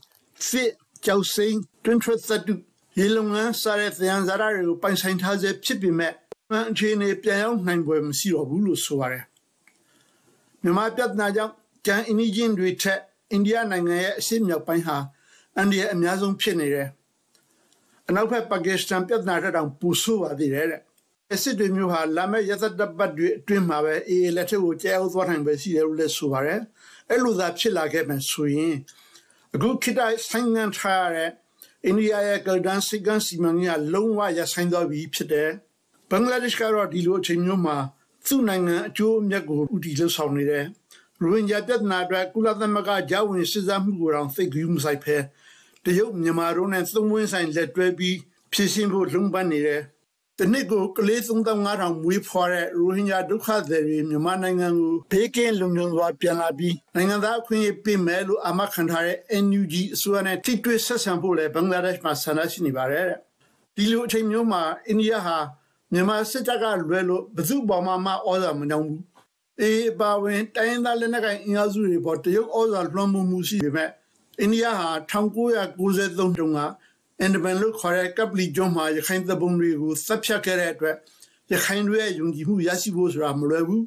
[0.49, 0.71] စစ်
[1.05, 2.55] ကြောက်စိမ့်တွင်ထရက်သတူ
[2.99, 6.13] ရေလုံငန်းစားတဲ့သံဇာရတွေကိုပိုင်ဆိုင်ထားစေဖြစ်ပေမဲ့
[6.71, 9.25] အခြေအနေပြန်ရောက်နိုင်ပွဲမရှိတော့ဘူးလို့ဆိုပါတယ်
[10.63, 11.55] မြန်မာပြဿနာကြောင့်
[11.87, 14.97] ကျန်အင်းဂျင်တွေထက်အိန္ဒိယနိုင်ငံရဲ့အရှေ့မြောက်ပိုင်းဟာ
[15.57, 16.89] အန်ဒီရဲ့အများဆုံးဖြစ်နေတယ်
[18.09, 20.81] အနောက်ဘက်ပါကစ္စတန်ပြဿနာထက်တောင်ပူဆိုးပါသေးတယ်တဲ့
[21.33, 26.61] အစ်စ်တွေမျိုးဟာလာမယ့်ရသက်တပတ်တွေအတွင်းမှာပဲအေးလက်ထက်ကိုကျဲအောင်သွားနိုင်ပဲရှိတယ်လို့လည်းဆိုပါတယ်
[27.11, 28.75] အဲ့လိုသာဖြစ်လာခဲ့မှဆိုရင်
[29.55, 31.31] အခုခေတ်တိုင်းဆိုင်ငံထားရတဲ့
[31.85, 35.51] အိန္ဒိယရဲ့ကလဒန်စီကန်စီမန်ကြီးလုံးဝရဆိုင်သွားပြီဖြစ်တယ်
[36.11, 37.77] ဘင်္ဂလားဒေ့ရှ်ကတော့ဒီလိုအချိန်မျိုးမှာ
[38.27, 40.67] သူ့နိုင်ငံအကျိုးအမြတ်ကိုဥတီလှဆောင်နေတယ်
[41.21, 45.17] ရိုဟင်ဂျာပြဿနာအတွက်ကုလသမဂ္ဂကြောဝင်စစ်စားမှုကိုတော့သိကူးမဆိုင်ဖဲ
[45.85, 48.17] တရုတ်မြန်မာတို့နဲ့သုံးဝင်းဆိုင်လက်တွဲပြီး
[48.53, 49.83] ဖြည့်ရှင်းဖို့လုံပန်းနေတယ်
[50.43, 51.21] တနစ်ကိုကလေး
[51.59, 63.07] 3500မွေးဖွားတဲ့ရိုဟင်ဂျာဒုက္ခသည်တွေမြန်မာနိုင်ငံကိုဘေးကင်းလုံခြုံစွာပြန်လာပြီးနိုင်ငံသားအခွင့်အရေးပေးမယ်လို့အမခံထားတဲ့ NUG အစိုးရနဲ့ထိတွေ့ဆက်ဆံဖို့လည်းဘင်္ဂလားဒေ့ရှ်မှာဆန္ဒရှိနေပါတယ်
[63.77, 65.37] ဒီလိုအချိန်မျိုးမှာအိန္ဒိယဟာ
[65.93, 69.03] မြန်မာစစ်တပ်ကလွဲလို့ဘယ်သူ့ပေါ်မှာမှဩဇာမနှောင်ဘူး
[69.61, 73.91] အေးပါဝင်တိုင်းသားလက်နက်ကိုင်အင်အားစုတွေပေါ်တရုတ်ဩဇာလွှမ်းမိုးမှုရှိပေမဲ့
[74.41, 76.61] အိန္ဒိယဟာ1993တုန်းက
[77.23, 80.97] အင်ဒီပန်လို့ခေါ်တဲ့ကပလီကျွန်းမှာရခိုင်သဘုံတွေကိုသတ်ဖြတ်ခဲ့တဲ့အတွက်
[81.53, 83.85] ရခိုင်တွေရဲ့ယုံကြည်မှုရရှိဖို့ဆိုတာမလွယ်ဘူး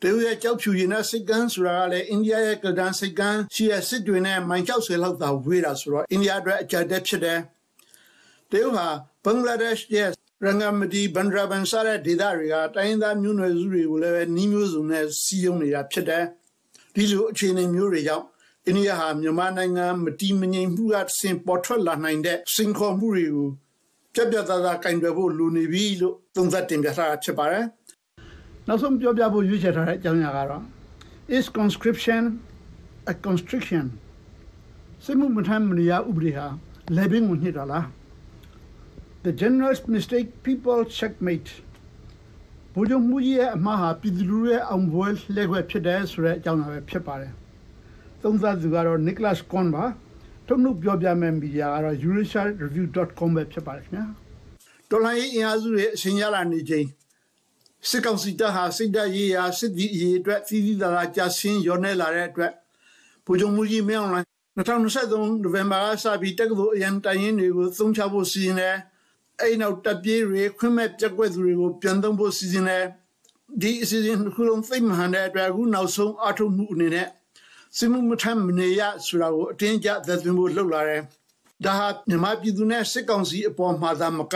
[0.00, 7.40] တရုတ်ရဲ့ကြောက်ဖြူရင်နဲ့စိတ်ကန်းဆိုတာကလည်းအိန္ဒိယရဲ့ကဒန်စိတ်ကန်းရှိတဲ့စစ်တွေနဲ့မိုင်ကျောက်ဆယ်လောက်သာဝေးတာဆိုတော့အိန္ဒိယအတွက်အကြက်တက်ဖြစ်တယ်
[8.50, 8.88] တရုတ်ဟာ
[9.24, 10.10] ဘင်္ဂလားဒေ့ရှ်ရဲ့
[10.44, 16.24] ရန်ဂမတီဘန်ဒရာဘန်စားတဲ့ဒေသတွေကတိုင်းသားမျိုးနွယ်စုတွေကိုလည်းပဲနှီးမျိုးစုံနဲ့စီးရုံနေတာဖြစ်တယ်
[16.94, 18.24] ဒီလိုအခြေအနေမျိုးတွေကြောင့်
[18.66, 23.48] အိန္ဒိယဟာမြန်မာနိုင်ငံမတီးမငြိမ်မှုကဆင်ပေါ်ထွက်လာနိုင်တဲ့စင်ခေါ်မှုတွေကို
[24.14, 27.64] ပြပြသားသားကင်တွယ်ဖို့လိုနေပြီလို့သုံးသပ်တင်ပြထားတာဖြစ်ပါတယ်
[28.68, 30.62] နောက်ဆုံးပြောပြဖို့ရွေးချယ်ထားတဲ့အကြောင်းအရာကတော့
[31.36, 32.22] is conscription
[33.12, 33.84] a constriction
[35.04, 36.46] စမှုမထမ်းမရဥပဒေဟာ
[36.96, 37.86] lebbing ကိုညှစ်တာလား
[39.24, 41.50] the general mistake people checkmate
[42.74, 47.32] ဘုံမှုကြီးရဲ့အမှားဟာပြည်သူလူရဲ့အောင်ပွဲလှည့်ခွက်ဖြစ်တယ်ဆိုတဲ့အကြောင်းအရာပဲဖြစ်ပါတယ်
[48.24, 49.84] သုံးသပ်သူကတော့ Nicholas Kohn ပါ
[50.46, 54.04] ထုတ်နှုတ်ပြောပြမယ့်မီဒီယာကတော့ eurasiareview.com ပဲဖြစ်ပါတယ်ခင်ဗျာ
[54.90, 56.86] တော်လိုင်းအင်အားစုတွေအရှင်ရလာနေချိန်
[57.88, 62.52] စစ်ကောင်စီတပ်ဟာစိတ်ဓာတ်ရေးရာစစ်ဒီအရေးအတွက်သီးသီးသာသာကြာဆင်းရောနေလာတဲ့အတွက်
[63.26, 68.76] ဗိုလ်ချုပ်မှုကြီးမင်းအောင်လှိုင်2023နိုဝင်ဘာကစပြီးတက္ကသိုလ်အရန်တိုင်ရင်တွေကိုသုံးချဖို့စီစဉ်တယ်
[69.40, 72.84] အဲ့နောက်တပ်ပြေးတွေခွင့်မဲ့ပြက်ကွက်သူတွေကိုပြန်သုံးဖို့စီစဉ်တယ်
[73.60, 77.08] ဒီအစီအစဉ်ခုလုံးသိမ့်မှန်တဲ့အတွက်အခုနောက်ဆုံးအထုမှုအနေနဲ့
[77.78, 81.02] စစ်မှုမထမ်းမနေရဆိုတာကိုအတင်းကျပ်သက်သွင်းဖို့လှုပ်လာတယ်။
[81.64, 84.34] ဒါဟာမြန်မာပြည်သူနဲ့စစ်ကောင်စီအပေါ်မှာသာမက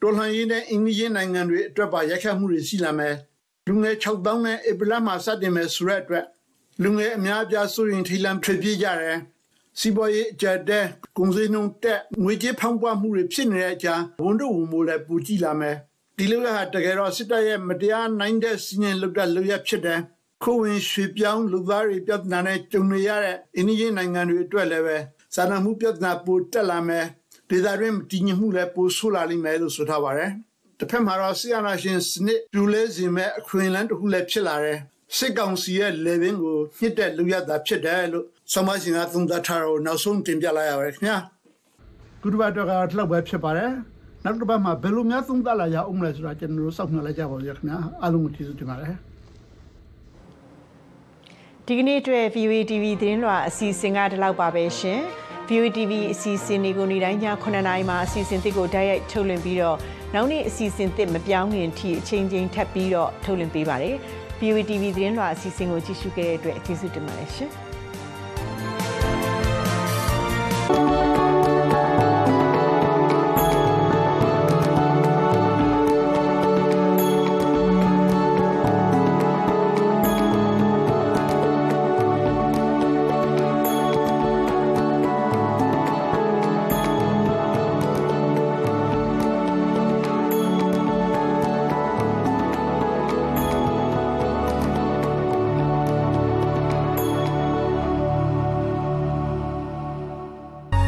[0.00, 3.14] တော်လှန်ရေးနဲ့အင်ဂျင်နိုင်ငံတွေအတွက်ပါရိုက်ခတ်မှုတွေရှိလာမယ်။
[3.68, 6.26] လူငယ်6000နဲ့ဧပြီလမှာစတင်မယ်ဆိုတဲ့အတွက်
[6.82, 9.18] လူငယ်အများအပြားစိုးရင်ထိလန့်ဖြစ်ပြေးကြတယ်။
[9.80, 10.84] စီပေါ်ရေးအကြတဲ့
[11.18, 15.76] ကုန်စည်နှုန်းတက်ငွေကြေးဖောင်းပွားမှုတွေဖြစ်နေတဲ့အကြာဝန်တို့ဝန်မိုးလည်းပူကြည့်လာမယ်။
[16.16, 20.00] ဒီလိုကတကယ်တော့စစ်တပ်ရဲ့မတရားနိုင်တဲ့စီးရင်လုပ်တဲ့လုပ်ရဖြစ်တယ်။
[20.42, 24.96] ခိုးဝင်ရွှေပြောင်းလူသားတွေပြဿနာနဲ့ကြုံနေရတဲ့အိန္ဒိယနိုင်ငံတွေအတွက်လည်းပဲ
[25.34, 27.06] စာနာမှုပြဿနာပိုတက်လာမယ်
[27.50, 30.30] ဒေသတွင်းတည်ငြိမ်မှုလည်းပိုဆိုးလာလိမ့်မယ်လို့ဆိုထားပါတယ်
[30.78, 34.78] တစ်ဖက်မှာတော့ဆီယနာရှင်စနစ်ပြူလဲစေမဲ့အခွင့်အလမ်းတစ်ခုလည်းဖြစ်လာတယ်
[35.16, 41.18] စစ်ကောင်စီရဲ့ level ကိုညှစ်တဲ့လူရတာဖြစ်တယ်လို့ဆမရှင်ကသုံးသပ်ထားတော့နောက်ဆုံးတင်ပြလိုက်ရပါတယ်ခင်ဗျာ
[42.22, 43.70] ကုတ္တဘတော့ကတော့လောက်ပဲဖြစ်ပါတယ်
[44.24, 48.94] နောက်တစ်ပတ်မှာဘယ်လိုများသုံးသပ်လာရအောင်လဲဆိုတာကျွန်တော်တို့စောင့်မျှော်လိုက်ကြပါဦးခင်ဗျာအားလုံးကိုကျေးဇူးတင်ပါတယ်
[51.72, 55.00] ဒီကနေ့အတွက် VOE TV သတင်းလွှာအစီအစဉ်ကဒီလောက်ပါပဲရှင်
[55.48, 59.76] VOE TV အစီအစဉ်တွေကိုနေ့တိုင်းည9:00နာရီမှာအစီအစဉ်သစ်ကိုတိုက်ရိုက်ထုတ်လွှင့်ပြီးတော့
[60.14, 63.96] နောက်နေ့အစီအစဉ်သစ်မပြောင်းခင်ထိအချိန်ချင်းထပ်ပြီးတော့ထုတ်လွှင့်ပေးပါတယ်
[64.40, 67.50] VOE TV သတင်းလွှာအစီအစဉ်ကိုကြည့်ရှုခဲ့တဲ့အတွက်ကျေးဇူးတင်ပါတယ်ရှင်